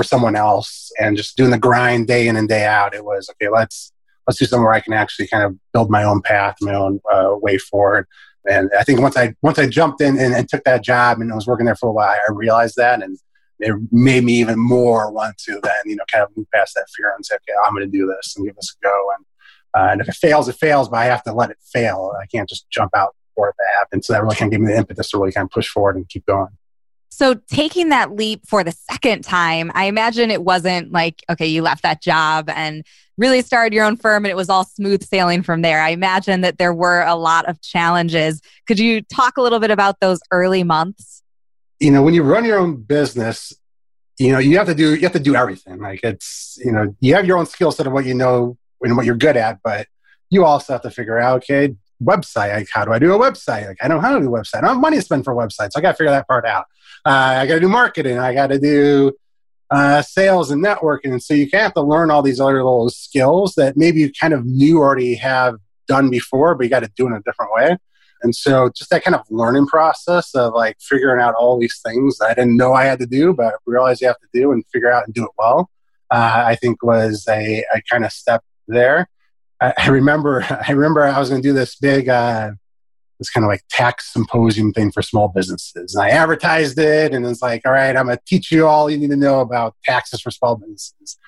for 0.00 0.04
someone 0.04 0.34
else 0.34 0.90
and 0.98 1.14
just 1.14 1.36
doing 1.36 1.50
the 1.50 1.58
grind 1.58 2.06
day 2.06 2.26
in 2.26 2.34
and 2.34 2.48
day 2.48 2.64
out. 2.64 2.94
It 2.94 3.04
was 3.04 3.28
okay. 3.32 3.50
Let's 3.50 3.92
let's 4.26 4.38
do 4.38 4.46
something 4.46 4.64
where 4.64 4.72
I 4.72 4.80
can 4.80 4.94
actually 4.94 5.28
kind 5.28 5.44
of 5.44 5.58
build 5.74 5.90
my 5.90 6.04
own 6.04 6.22
path, 6.22 6.56
my 6.62 6.72
own 6.72 7.00
uh, 7.12 7.34
way 7.34 7.58
forward. 7.58 8.06
And 8.48 8.70
I 8.78 8.82
think 8.82 9.00
once 9.00 9.18
I 9.18 9.34
once 9.42 9.58
I 9.58 9.68
jumped 9.68 10.00
in 10.00 10.18
and, 10.18 10.34
and, 10.34 10.48
took 10.48 10.64
that 10.64 10.82
job 10.82 11.20
and 11.20 11.34
was 11.34 11.46
working 11.46 11.66
there 11.66 11.76
for 11.76 11.90
a 11.90 11.92
while, 11.92 12.08
I 12.08 12.32
realized 12.32 12.76
that 12.76 13.02
and 13.02 13.18
it 13.58 13.76
made 13.92 14.24
me 14.24 14.40
even 14.40 14.58
more 14.58 15.12
want 15.12 15.36
to 15.44 15.60
then, 15.62 15.82
you 15.84 15.96
know, 15.96 16.04
kind 16.10 16.24
of 16.24 16.34
move 16.34 16.46
past 16.54 16.74
that 16.76 16.86
fear 16.96 17.12
and 17.14 17.26
say, 17.26 17.34
okay, 17.34 17.52
I'm 17.62 17.74
going 17.74 17.84
to 17.84 17.98
do 17.98 18.06
this 18.06 18.34
and 18.34 18.46
give 18.46 18.56
this 18.56 18.74
a 18.80 18.82
go. 18.82 19.08
And, 19.16 19.26
uh, 19.74 19.92
and 19.92 20.00
if 20.00 20.08
it 20.08 20.14
fails, 20.14 20.48
it 20.48 20.56
fails, 20.56 20.88
but 20.88 20.96
I 20.96 21.04
have 21.04 21.22
to 21.24 21.34
let 21.34 21.50
it 21.50 21.58
fail. 21.74 22.14
I 22.18 22.24
can't 22.24 22.48
just 22.48 22.70
jump 22.70 22.92
out 22.96 23.14
for 23.34 23.50
it 23.50 23.54
to 23.58 23.78
happen. 23.78 24.02
So 24.02 24.14
that 24.14 24.22
really 24.22 24.36
kind 24.36 24.50
of 24.50 24.52
gave 24.52 24.66
me 24.66 24.72
the 24.72 24.78
impetus 24.78 25.10
to 25.10 25.18
really 25.18 25.32
kind 25.32 25.44
of 25.44 25.50
push 25.50 25.68
forward 25.68 25.96
and 25.96 26.08
keep 26.08 26.24
going. 26.24 26.56
So, 27.12 27.34
taking 27.34 27.90
that 27.90 28.14
leap 28.14 28.46
for 28.46 28.64
the 28.64 28.72
second 28.90 29.24
time, 29.24 29.70
I 29.74 29.86
imagine 29.86 30.30
it 30.30 30.42
wasn't 30.42 30.92
like, 30.92 31.22
okay, 31.28 31.46
you 31.46 31.60
left 31.62 31.82
that 31.82 32.00
job 32.00 32.48
and 32.48 32.84
really 33.18 33.42
started 33.42 33.74
your 33.74 33.84
own 33.84 33.96
firm 33.96 34.24
and 34.24 34.30
it 34.30 34.36
was 34.36 34.48
all 34.48 34.64
smooth 34.64 35.04
sailing 35.04 35.42
from 35.42 35.60
there. 35.60 35.82
I 35.82 35.90
imagine 35.90 36.40
that 36.40 36.56
there 36.56 36.72
were 36.72 37.02
a 37.02 37.16
lot 37.16 37.46
of 37.46 37.60
challenges. 37.60 38.40
Could 38.66 38.78
you 38.78 39.02
talk 39.02 39.36
a 39.36 39.42
little 39.42 39.60
bit 39.60 39.70
about 39.70 40.00
those 40.00 40.20
early 40.32 40.62
months? 40.62 41.22
You 41.80 41.90
know, 41.90 42.02
when 42.02 42.14
you 42.14 42.22
run 42.22 42.44
your 42.44 42.58
own 42.58 42.76
business, 42.76 43.52
you 44.18 44.32
know, 44.32 44.38
you 44.38 44.56
have 44.56 44.66
to 44.66 44.74
do 44.74 44.94
you 44.94 45.02
have 45.02 45.12
to 45.12 45.20
do 45.20 45.34
everything. 45.34 45.78
Like 45.80 46.00
it's, 46.02 46.58
you 46.64 46.72
know, 46.72 46.94
you 47.00 47.14
have 47.14 47.26
your 47.26 47.38
own 47.38 47.46
skill 47.46 47.72
set 47.72 47.86
of 47.86 47.92
what 47.92 48.06
you 48.06 48.14
know 48.14 48.56
and 48.82 48.96
what 48.96 49.04
you're 49.04 49.16
good 49.16 49.36
at, 49.36 49.58
but 49.62 49.86
you 50.30 50.44
also 50.44 50.74
have 50.74 50.82
to 50.82 50.90
figure 50.90 51.18
out, 51.18 51.38
okay, 51.38 51.74
website. 52.02 52.54
Like, 52.54 52.68
how 52.72 52.84
do 52.84 52.92
I 52.92 52.98
do 52.98 53.12
a 53.14 53.18
website? 53.18 53.66
Like, 53.66 53.78
I 53.82 53.88
don't 53.88 53.98
know 53.98 54.08
how 54.08 54.14
to 54.14 54.20
do 54.20 54.34
a 54.34 54.38
website. 54.38 54.58
I 54.58 54.60
don't 54.62 54.70
have 54.70 54.80
money 54.80 54.96
to 54.96 55.02
spend 55.02 55.24
for 55.24 55.34
websites. 55.34 55.72
So 55.72 55.78
I 55.78 55.80
got 55.80 55.92
to 55.92 55.96
figure 55.96 56.10
that 56.10 56.26
part 56.26 56.46
out. 56.46 56.66
Uh, 57.04 57.38
I 57.38 57.46
got 57.46 57.54
to 57.54 57.60
do 57.60 57.68
marketing. 57.68 58.18
I 58.18 58.34
got 58.34 58.48
to 58.48 58.58
do 58.58 59.12
uh, 59.70 60.02
sales 60.02 60.50
and 60.50 60.64
networking. 60.64 61.12
And 61.12 61.22
so 61.22 61.34
you 61.34 61.50
kind 61.50 61.62
of 61.62 61.66
have 61.66 61.74
to 61.74 61.82
learn 61.82 62.10
all 62.10 62.22
these 62.22 62.40
other 62.40 62.56
little 62.56 62.90
skills 62.90 63.54
that 63.54 63.76
maybe 63.76 64.00
you 64.00 64.12
kind 64.12 64.34
of 64.34 64.44
knew 64.44 64.78
already 64.78 65.14
have 65.14 65.56
done 65.86 66.10
before, 66.10 66.54
but 66.54 66.64
you 66.64 66.70
got 66.70 66.80
to 66.80 66.90
do 66.96 67.06
it 67.06 67.10
in 67.10 67.16
a 67.16 67.22
different 67.22 67.52
way. 67.52 67.76
And 68.22 68.34
so 68.34 68.70
just 68.74 68.90
that 68.90 69.02
kind 69.02 69.14
of 69.14 69.22
learning 69.30 69.66
process 69.66 70.34
of 70.34 70.52
like 70.54 70.76
figuring 70.80 71.22
out 71.22 71.34
all 71.34 71.58
these 71.58 71.80
things 71.84 72.20
I 72.20 72.34
didn't 72.34 72.56
know 72.56 72.74
I 72.74 72.84
had 72.84 72.98
to 72.98 73.06
do, 73.06 73.32
but 73.32 73.54
realized 73.64 74.02
you 74.02 74.08
have 74.08 74.18
to 74.18 74.28
do 74.32 74.52
and 74.52 74.64
figure 74.72 74.92
out 74.92 75.06
and 75.06 75.14
do 75.14 75.24
it 75.24 75.30
well, 75.38 75.70
uh, 76.10 76.42
I 76.46 76.56
think 76.56 76.82
was 76.82 77.26
a, 77.28 77.64
a 77.74 77.80
kind 77.90 78.04
of 78.04 78.12
step 78.12 78.42
there. 78.68 79.08
I, 79.60 79.72
I 79.78 79.88
remember, 79.88 80.42
I 80.68 80.72
remember 80.72 81.02
I 81.02 81.18
was 81.18 81.30
going 81.30 81.40
to 81.40 81.48
do 81.48 81.54
this 81.54 81.76
big, 81.76 82.08
uh, 82.08 82.52
this 83.20 83.30
kind 83.30 83.44
of 83.44 83.48
like 83.48 83.62
tax 83.70 84.12
symposium 84.12 84.72
thing 84.72 84.90
for 84.90 85.02
small 85.02 85.28
businesses. 85.28 85.94
And 85.94 86.02
I 86.04 86.08
advertised 86.08 86.78
it, 86.78 87.14
and 87.14 87.24
it's 87.24 87.42
like, 87.42 87.62
all 87.64 87.72
right, 87.72 87.96
I'm 87.96 88.06
going 88.06 88.16
to 88.16 88.24
teach 88.26 88.50
you 88.50 88.66
all 88.66 88.90
you 88.90 88.98
need 88.98 89.10
to 89.10 89.16
know 89.16 89.40
about 89.40 89.76
taxes 89.84 90.20
for 90.20 90.30
small 90.32 90.56
businesses. 90.56 91.18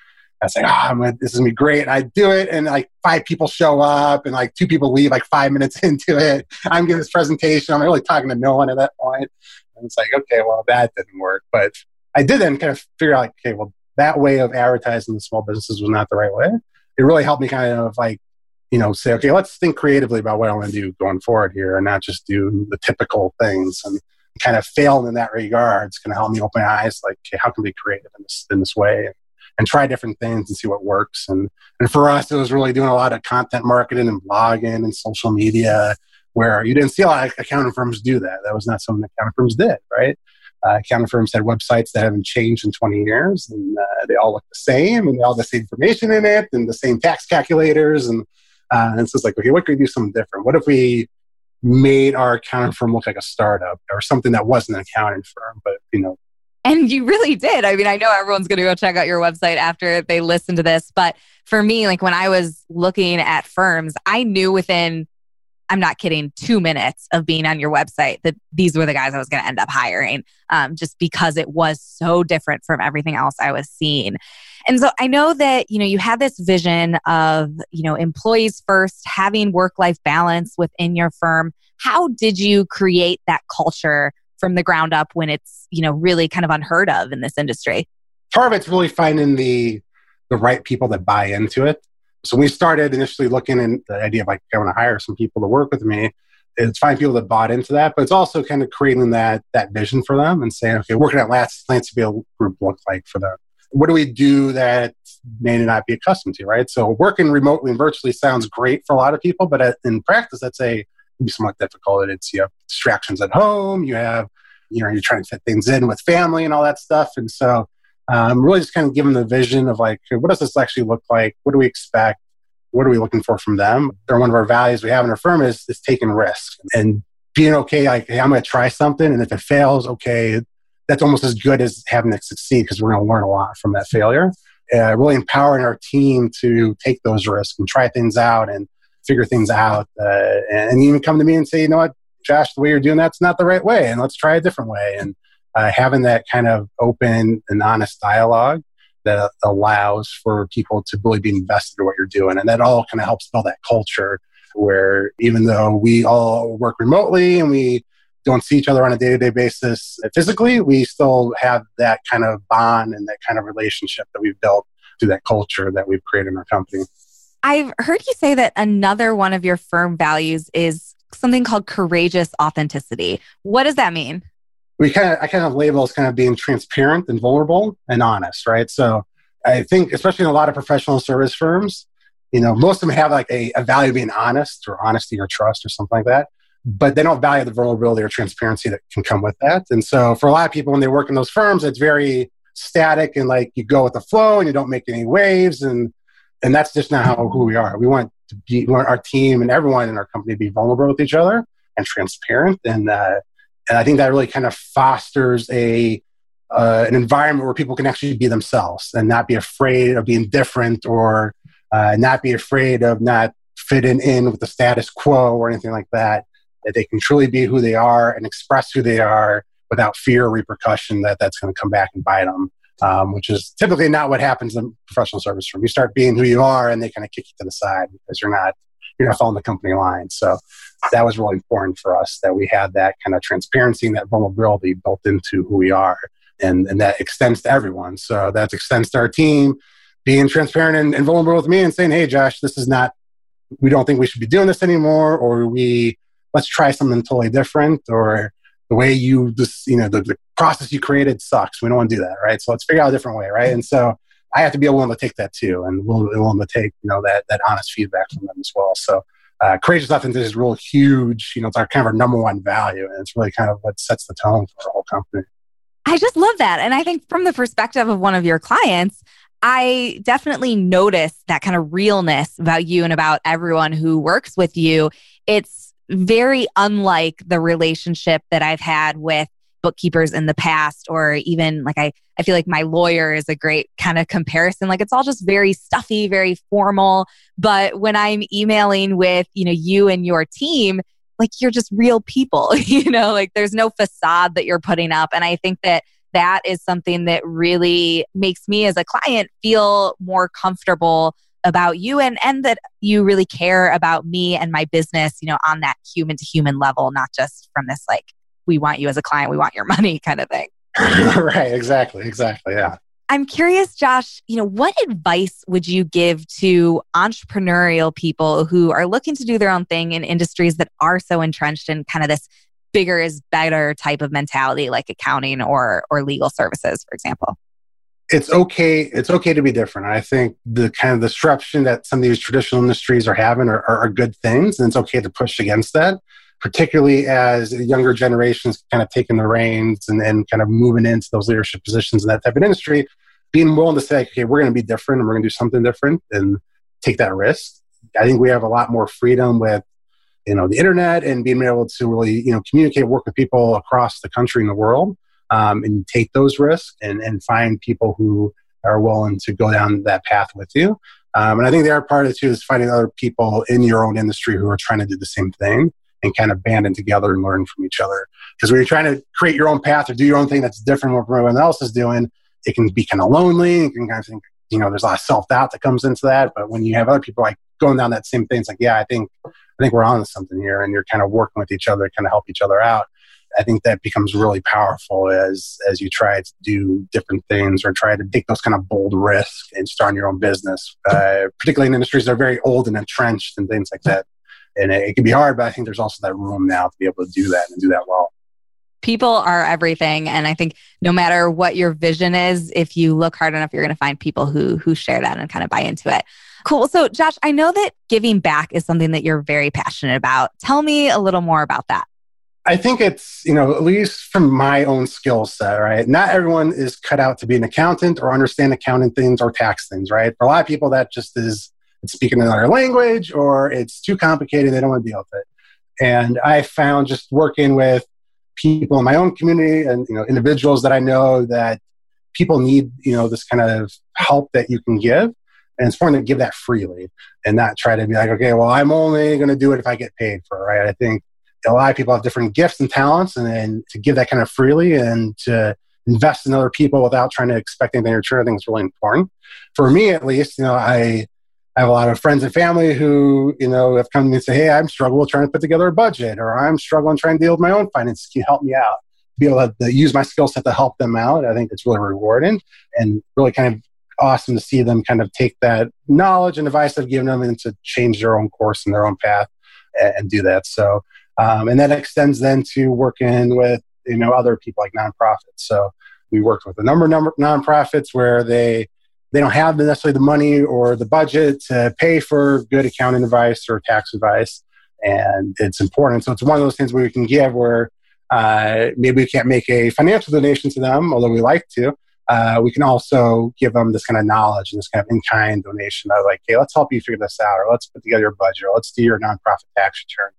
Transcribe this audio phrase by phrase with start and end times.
[0.41, 1.83] I was like, ah, oh, gonna, this is gonna be great.
[1.83, 5.11] And I do it, and like five people show up, and like two people leave
[5.11, 6.45] like five minutes into it.
[6.65, 7.73] I'm giving this presentation.
[7.73, 9.31] I'm really talking to no one at that point.
[9.77, 11.43] And it's like, okay, well, that didn't work.
[11.51, 11.71] But
[12.13, 15.21] I did then kind of figure out, like, okay, well, that way of advertising the
[15.21, 16.49] small businesses was not the right way
[16.97, 18.19] it really helped me kind of like
[18.73, 21.51] you know say okay let's think creatively about what i want to do going forward
[21.53, 23.99] here and not just do the typical things and
[24.39, 25.87] kind of fail in that regard.
[25.87, 28.11] It's going to help me open my eyes like okay, how can we be creative
[28.17, 29.15] in this in this way and,
[29.57, 31.25] and try different things and see what works.
[31.27, 31.49] And
[31.79, 34.95] and for us it was really doing a lot of content marketing and blogging and
[34.95, 35.95] social media
[36.33, 38.39] where you didn't see a lot of accounting firms do that.
[38.43, 40.17] That was not something accounting firms did right?
[40.65, 44.31] Uh, accounting firms had websites that haven't changed in 20 years, and uh, they all
[44.31, 47.01] look the same, and they all have the same information in it, and the same
[47.01, 48.25] tax calculators, and
[48.73, 50.45] uh, and so it's like, okay, what could we do something different?
[50.45, 51.07] What if we
[51.63, 55.61] made our accounting firm look like a startup or something that wasn't an accounting firm,
[55.63, 56.17] but you know.
[56.65, 57.65] And you really did.
[57.65, 60.55] I mean, I know everyone's going to go check out your website after they listen
[60.57, 61.15] to this, but
[61.45, 65.07] for me, like when I was looking at firms, I knew within
[65.69, 69.13] I'm not kidding, two minutes of being on your website that these were the guys
[69.13, 72.81] I was going to end up hiring um, just because it was so different from
[72.81, 74.17] everything else I was seeing.
[74.67, 78.63] And so I know that, you know, you have this vision of, you know, employees
[78.67, 81.53] first, having work life balance within your firm.
[81.77, 86.27] How did you create that culture from the ground up when it's, you know, really
[86.27, 87.87] kind of unheard of in this industry?
[88.33, 89.81] Part of it's really finding the
[90.29, 91.85] the right people that buy into it.
[92.23, 95.15] So we started initially looking at the idea of like, I want to hire some
[95.15, 96.11] people to work with me.
[96.55, 99.71] It's finding people that bought into that, but it's also kind of creating that that
[99.71, 103.35] vision for them and saying, okay, working at Lance, Lanceville Group look like for them?
[103.73, 104.95] What do we do that
[105.39, 106.69] may not be accustomed to, right?
[106.69, 110.39] So working remotely and virtually sounds great for a lot of people, but in practice,
[110.39, 110.85] that's a
[111.23, 112.09] be somewhat difficult.
[112.09, 114.27] It's you have distractions at home, you have
[114.69, 117.29] you know you're trying to fit things in with family and all that stuff, and
[117.29, 117.67] so
[118.11, 120.83] um, really just kind of give them the vision of like, what does this actually
[120.83, 121.37] look like?
[121.43, 122.19] What do we expect?
[122.71, 123.91] What are we looking for from them?
[124.09, 127.03] Or one of our values we have in our firm is, is taking risks and
[127.35, 127.85] being okay.
[127.85, 129.11] Like, hey, I'm going to try something.
[129.11, 130.41] And if it fails, okay,
[130.87, 133.57] that's almost as good as having it succeed because we're going to learn a lot
[133.57, 134.31] from that failure.
[134.73, 138.67] Uh, really empowering our team to take those risks and try things out and
[139.05, 139.87] figure things out.
[140.01, 141.93] Uh, and even come to me and say, you know what,
[142.25, 143.87] Josh, the way you're doing that's not the right way.
[143.91, 144.97] And let's try a different way.
[144.99, 145.15] And
[145.55, 148.63] uh, having that kind of open and honest dialogue
[149.05, 152.37] that allows for people to really be invested in what you're doing.
[152.37, 154.19] And that all kind of helps build that culture
[154.55, 157.83] where even though we all work remotely and we
[158.25, 162.01] don't see each other on a day to day basis physically, we still have that
[162.09, 164.65] kind of bond and that kind of relationship that we've built
[164.99, 166.83] through that culture that we've created in our company.
[167.43, 172.29] I've heard you say that another one of your firm values is something called courageous
[172.41, 173.19] authenticity.
[173.41, 174.23] What does that mean?
[174.79, 178.01] we kind of I kind of label as kind of being transparent and vulnerable and
[178.01, 178.69] honest, right?
[178.69, 179.05] So
[179.45, 181.87] I think especially in a lot of professional service firms,
[182.31, 185.19] you know, most of them have like a, a value of being honest or honesty
[185.19, 186.27] or trust or something like that.
[186.65, 189.65] But they don't value the vulnerability or transparency that can come with that.
[189.69, 192.31] And so for a lot of people when they work in those firms, it's very
[192.53, 195.91] static and like you go with the flow and you don't make any waves and
[196.43, 197.77] and that's just not how who we are.
[197.77, 200.49] We want to be we want our team and everyone in our company to be
[200.49, 203.19] vulnerable with each other and transparent and uh,
[203.69, 206.01] and I think that really kind of fosters a
[206.51, 210.29] uh, an environment where people can actually be themselves and not be afraid of being
[210.29, 211.33] different or
[211.71, 215.87] uh, not be afraid of not fitting in with the status quo or anything like
[215.91, 216.25] that.
[216.65, 220.25] That they can truly be who they are and express who they are without fear
[220.25, 222.51] or repercussion that that's going to come back and bite them.
[222.81, 225.61] Um, which is typically not what happens in professional service firm.
[225.61, 227.87] You start being who you are, and they kind of kick you to the side
[227.91, 228.55] because you're not
[228.99, 230.09] you're not following the company line.
[230.09, 230.37] So
[230.91, 234.07] that was really important for us that we had that kind of transparency and that
[234.07, 235.97] vulnerability built into who we are,
[236.41, 237.97] and and that extends to everyone.
[237.97, 239.55] So that extends to our team
[240.05, 242.93] being transparent and, and vulnerable with me and saying, "Hey, Josh, this is not.
[243.59, 245.97] We don't think we should be doing this anymore, or we
[246.33, 248.33] let's try something totally different, or."
[248.73, 251.89] the way you just you know the, the process you created sucks we don't want
[251.89, 253.93] to do that right so let's figure out a different way right and so
[254.35, 257.01] i have to be willing to take that too and willing to take you know
[257.01, 259.03] that that honest feedback from them as well so
[259.41, 262.41] uh, courageous authenticity is real huge you know it's our kind of our number one
[262.41, 265.23] value and it's really kind of what sets the tone for our whole company
[265.85, 269.03] i just love that and i think from the perspective of one of your clients
[269.45, 274.55] I definitely notice that kind of realness about you and about everyone who works with
[274.55, 274.89] you.
[275.27, 275.62] It's
[275.93, 279.27] very unlike the relationship that I've had with
[279.61, 283.35] bookkeepers in the past or even like I I feel like my lawyer is a
[283.35, 284.67] great kind of comparison.
[284.67, 287.07] Like it's all just very stuffy very formal.
[287.37, 290.81] But when I'm emailing with you know you and your team
[291.19, 293.13] like you're just real people you know?
[293.13, 295.09] Like there's no facade that you're putting up.
[295.13, 295.83] And I think that
[296.13, 301.99] that is something that really makes me as a client feel more comfortable about you
[301.99, 305.75] and and that you really care about me and my business you know on that
[305.93, 308.13] human to human level not just from this like
[308.45, 310.47] we want you as a client we want your money kind of thing.
[310.77, 312.77] Right exactly exactly yeah.
[313.09, 318.87] I'm curious josh you know what advice would you give to entrepreneurial people who are
[318.87, 322.09] looking to do their own thing in industries that are so entrenched in kind of
[322.09, 322.27] this
[322.71, 327.37] bigger is better type of mentality like accounting or or legal services for example
[328.09, 329.87] it's okay it's okay to be different.
[329.87, 333.63] I think the kind of disruption that some of these traditional industries are having are,
[333.67, 335.99] are, are good things and it's okay to push against that
[336.41, 341.07] particularly as younger generations kind of taking the reins and, and kind of moving into
[341.13, 342.85] those leadership positions in that type of industry
[343.31, 345.33] being willing to say okay we're going to be different and we're going to do
[345.33, 346.37] something different and
[346.83, 347.55] take that risk.
[347.99, 349.63] I think we have a lot more freedom with
[350.27, 353.55] you know the internet and being able to really you know communicate work with people
[353.55, 354.97] across the country and the world
[355.29, 358.33] um, and take those risks and, and find people who
[358.63, 360.79] are willing to go down that path with you.
[361.15, 363.61] Um, and I think the other part of it too is finding other people in
[363.61, 366.73] your own industry who are trying to do the same thing and kind of banding
[366.73, 368.07] together and learn from each other.
[368.35, 370.59] Because when you're trying to create your own path or do your own thing that's
[370.59, 372.11] different from what everyone else is doing,
[372.45, 373.61] it can be kind of lonely.
[373.61, 375.83] You can kind of think, you know, there's a lot of self doubt that comes
[375.83, 376.33] into that.
[376.35, 378.77] But when you have other people like going down that same thing, it's like, yeah,
[378.77, 381.51] I think, I think we're on to something here, and you're kind of working with
[381.51, 382.87] each other, kind of help each other out.
[383.37, 387.73] I think that becomes really powerful as as you try to do different things or
[387.73, 391.67] try to take those kind of bold risks and start your own business, uh, particularly
[391.67, 394.05] in industries that are very old and entrenched and things like that.
[394.55, 396.75] And it, it can be hard, but I think there's also that room now to
[396.79, 398.11] be able to do that and do that well.
[398.81, 403.15] People are everything, and I think no matter what your vision is, if you look
[403.15, 405.61] hard enough, you're going to find people who who share that and kind of buy
[405.61, 406.03] into it.
[406.43, 406.67] Cool.
[406.67, 410.31] So, Josh, I know that giving back is something that you're very passionate about.
[410.39, 411.85] Tell me a little more about that.
[412.45, 415.87] I think it's, you know, at least from my own skill set, right?
[415.87, 419.69] Not everyone is cut out to be an accountant or understand accounting things or tax
[419.69, 420.13] things, right?
[420.17, 421.51] For a lot of people, that just is
[421.85, 424.53] speaking another language or it's too complicated.
[424.53, 425.27] They don't want to deal with it.
[425.85, 427.85] And I found just working with
[428.35, 431.61] people in my own community and, you know, individuals that I know that
[432.13, 435.13] people need, you know, this kind of help that you can give.
[435.57, 436.89] And it's important to give that freely
[437.25, 439.67] and not try to be like, okay, well, I'm only going to do it if
[439.67, 440.67] I get paid for it, right?
[440.67, 441.03] I think
[441.47, 444.21] a lot of people have different gifts and talents, and, and to give that kind
[444.21, 448.21] of freely and to invest in other people without trying to expect anything in return,
[448.21, 449.11] I think is really important.
[449.55, 451.07] For me, at least, you know, I
[451.55, 454.15] I have a lot of friends and family who, you know, have come to me
[454.15, 457.19] and say, Hey, I'm struggling trying to put together a budget, or I'm struggling trying
[457.19, 458.07] to deal with my own finances.
[458.11, 458.77] Can you help me out?
[459.19, 461.25] Be able to, use my skill set to help them out.
[461.25, 462.41] I think it's really rewarding
[462.75, 463.61] and really kind of
[463.99, 467.37] awesome to see them kind of take that knowledge and advice I've given them and
[467.41, 469.27] to change their own course and their own path
[469.79, 470.47] and, and do that.
[470.47, 470.81] So
[471.17, 475.17] um, and that extends then to working with you know other people like nonprofits.
[475.37, 475.71] So
[476.11, 478.67] we worked with a number of number nonprofits where they
[479.11, 483.47] they don't have necessarily the money or the budget to pay for good accounting advice
[483.47, 484.43] or tax advice,
[484.81, 486.03] and it's important.
[486.03, 487.69] So it's one of those things where we can give where
[488.09, 491.73] uh, maybe we can't make a financial donation to them, although we like to.
[492.09, 495.41] Uh, we can also give them this kind of knowledge and this kind of in-kind
[495.43, 498.15] donation of like, hey, let's help you figure this out, or let's put together your
[498.15, 500.11] budget, or let's do your nonprofit tax return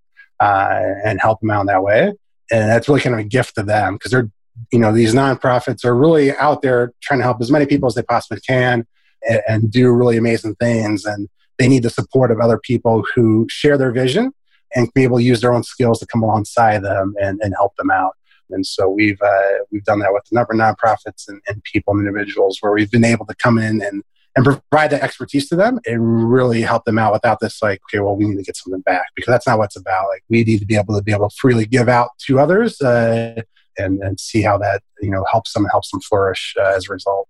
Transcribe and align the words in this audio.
uh, 0.45 0.95
and 1.05 1.21
help 1.21 1.41
them 1.41 1.51
out 1.51 1.63
in 1.63 1.67
that 1.67 1.83
way. 1.83 2.13
And 2.51 2.71
that's 2.71 2.89
really 2.89 3.01
kind 3.01 3.15
of 3.15 3.21
a 3.21 3.25
gift 3.25 3.55
to 3.55 3.63
them 3.63 3.95
because 3.95 4.11
they're, 4.11 4.31
you 4.71 4.79
know, 4.79 4.93
these 4.93 5.15
nonprofits 5.15 5.85
are 5.85 5.97
really 5.97 6.37
out 6.37 6.61
there 6.61 6.93
trying 7.03 7.21
to 7.21 7.25
help 7.25 7.41
as 7.41 7.51
many 7.51 7.67
people 7.67 7.87
as 7.87 7.95
they 7.95 8.03
possibly 8.03 8.41
can 8.41 8.87
and, 9.29 9.41
and 9.49 9.71
do 9.71 9.91
really 9.91 10.19
amazing 10.19 10.55
things. 10.57 11.05
And 11.07 11.29
they 11.59 11.69
need 11.69 11.83
the 11.83 11.91
support 11.91 12.31
of 12.31 12.41
other 12.41 12.59
people 12.59 13.05
who 13.15 13.47
share 13.49 13.79
their 13.79 13.93
vision 13.93 14.33
and 14.75 14.93
be 14.95 15.05
able 15.05 15.19
to 15.19 15.25
use 15.25 15.41
their 15.41 15.55
own 15.55 15.63
skills 15.63 16.01
to 16.01 16.07
come 16.07 16.23
alongside 16.23 16.83
them 16.83 17.15
and, 17.23 17.41
and 17.43 17.55
help 17.55 17.75
them 17.77 17.91
out. 17.91 18.13
And 18.51 18.67
so 18.67 18.89
we've 18.89 19.21
uh, 19.23 19.65
we've 19.71 19.85
done 19.85 20.01
that 20.01 20.13
with 20.13 20.25
a 20.31 20.35
number 20.35 20.53
of 20.53 20.59
nonprofits 20.61 21.27
and, 21.29 21.41
and 21.49 21.63
people 21.65 21.95
and 21.95 22.07
individuals 22.07 22.59
where 22.61 22.73
we've 22.73 22.91
been 22.91 23.05
able 23.05 23.25
to 23.27 23.35
come 23.37 23.59
in 23.59 23.81
and 23.83 24.03
and 24.37 24.45
provide 24.45 24.91
that 24.91 25.03
expertise 25.03 25.49
to 25.49 25.57
them 25.57 25.79
and 25.87 26.31
really 26.31 26.61
help 26.63 26.85
them 26.85 26.99
out 26.99 27.13
without 27.13 27.39
this 27.41 27.63
like 27.63 27.81
okay 27.89 28.01
well 28.01 28.17
we 28.17 28.27
need 28.27 28.37
to 28.37 28.43
get 28.43 28.57
something 28.57 28.81
back 28.83 29.07
because 29.15 29.33
that's 29.33 29.47
not 29.47 29.59
what 29.59 29.67
it's 29.67 29.77
about 29.77 30.07
like 30.09 30.23
we 30.29 30.43
need 30.45 30.59
to 30.59 30.67
be 30.67 30.77
able 30.77 30.97
to 30.97 31.03
be 31.03 31.13
able 31.13 31.29
to 31.29 31.37
freely 31.37 31.67
give 31.67 31.89
out 31.89 32.11
to 32.19 32.39
others 32.39 32.81
uh, 32.81 33.41
and 33.79 34.03
and 34.03 34.19
see 34.19 34.43
how 34.43 34.59
that 34.59 34.83
you 35.01 35.11
know 35.11 35.25
helps 35.31 35.53
them 35.53 35.65
helps 35.67 35.91
them 35.91 36.01
flourish 36.01 36.55
uh, 36.59 36.75
as 36.77 36.89
a 36.89 36.93
result 36.93 37.29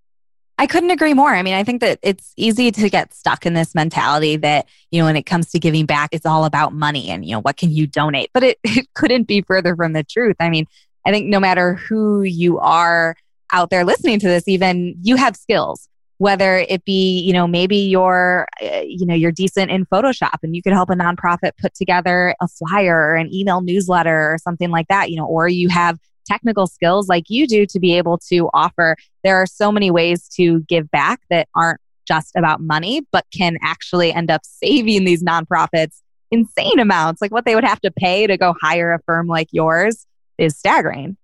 I 0.56 0.68
couldn't 0.68 0.92
agree 0.92 1.14
more. 1.14 1.34
I 1.34 1.42
mean, 1.42 1.54
I 1.54 1.64
think 1.64 1.80
that 1.80 1.98
it's 2.00 2.32
easy 2.36 2.70
to 2.70 2.88
get 2.88 3.12
stuck 3.12 3.44
in 3.44 3.54
this 3.54 3.74
mentality 3.74 4.36
that, 4.36 4.68
you 4.92 5.00
know, 5.00 5.06
when 5.06 5.16
it 5.16 5.24
comes 5.24 5.50
to 5.50 5.58
giving 5.58 5.84
back, 5.84 6.10
it's 6.12 6.24
all 6.24 6.44
about 6.44 6.72
money 6.72 7.10
and, 7.10 7.24
you 7.24 7.32
know, 7.32 7.40
what 7.40 7.56
can 7.56 7.72
you 7.72 7.88
donate? 7.88 8.30
But 8.32 8.44
it, 8.44 8.58
it 8.64 8.86
couldn't 8.94 9.24
be 9.24 9.42
further 9.42 9.74
from 9.74 9.94
the 9.94 10.04
truth. 10.04 10.36
I 10.38 10.50
mean, 10.50 10.66
I 11.04 11.10
think 11.10 11.26
no 11.26 11.40
matter 11.40 11.74
who 11.74 12.22
you 12.22 12.60
are 12.60 13.16
out 13.52 13.70
there 13.70 13.84
listening 13.84 14.20
to 14.20 14.28
this, 14.28 14.46
even 14.46 14.94
you 15.02 15.16
have 15.16 15.34
skills 15.34 15.88
whether 16.18 16.58
it 16.58 16.84
be 16.84 17.20
you 17.20 17.32
know 17.32 17.46
maybe 17.46 17.76
you're 17.76 18.46
uh, 18.62 18.82
you 18.86 19.04
know 19.04 19.14
you're 19.14 19.32
decent 19.32 19.70
in 19.70 19.84
photoshop 19.86 20.38
and 20.42 20.54
you 20.54 20.62
could 20.62 20.72
help 20.72 20.90
a 20.90 20.94
nonprofit 20.94 21.52
put 21.60 21.74
together 21.74 22.34
a 22.40 22.48
flyer 22.48 22.96
or 22.96 23.16
an 23.16 23.32
email 23.34 23.60
newsletter 23.60 24.32
or 24.32 24.38
something 24.38 24.70
like 24.70 24.86
that 24.88 25.10
you 25.10 25.16
know 25.16 25.26
or 25.26 25.48
you 25.48 25.68
have 25.68 25.98
technical 26.24 26.66
skills 26.66 27.08
like 27.08 27.28
you 27.28 27.46
do 27.46 27.66
to 27.66 27.78
be 27.78 27.96
able 27.96 28.18
to 28.18 28.48
offer. 28.54 28.96
There 29.22 29.36
are 29.36 29.46
so 29.46 29.70
many 29.70 29.90
ways 29.90 30.28
to 30.36 30.60
give 30.62 30.90
back 30.90 31.20
that 31.30 31.48
aren't 31.54 31.80
just 32.06 32.32
about 32.36 32.60
money 32.60 33.06
but 33.12 33.24
can 33.34 33.56
actually 33.62 34.12
end 34.12 34.30
up 34.30 34.42
saving 34.44 35.04
these 35.04 35.22
nonprofits 35.22 36.00
insane 36.30 36.78
amounts. 36.78 37.22
Like 37.22 37.32
what 37.32 37.44
they 37.44 37.54
would 37.54 37.64
have 37.64 37.80
to 37.80 37.90
pay 37.90 38.26
to 38.26 38.36
go 38.36 38.54
hire 38.60 38.92
a 38.92 38.98
firm 39.06 39.26
like 39.26 39.48
yours 39.52 40.06
is 40.36 40.56
staggering. 40.56 41.16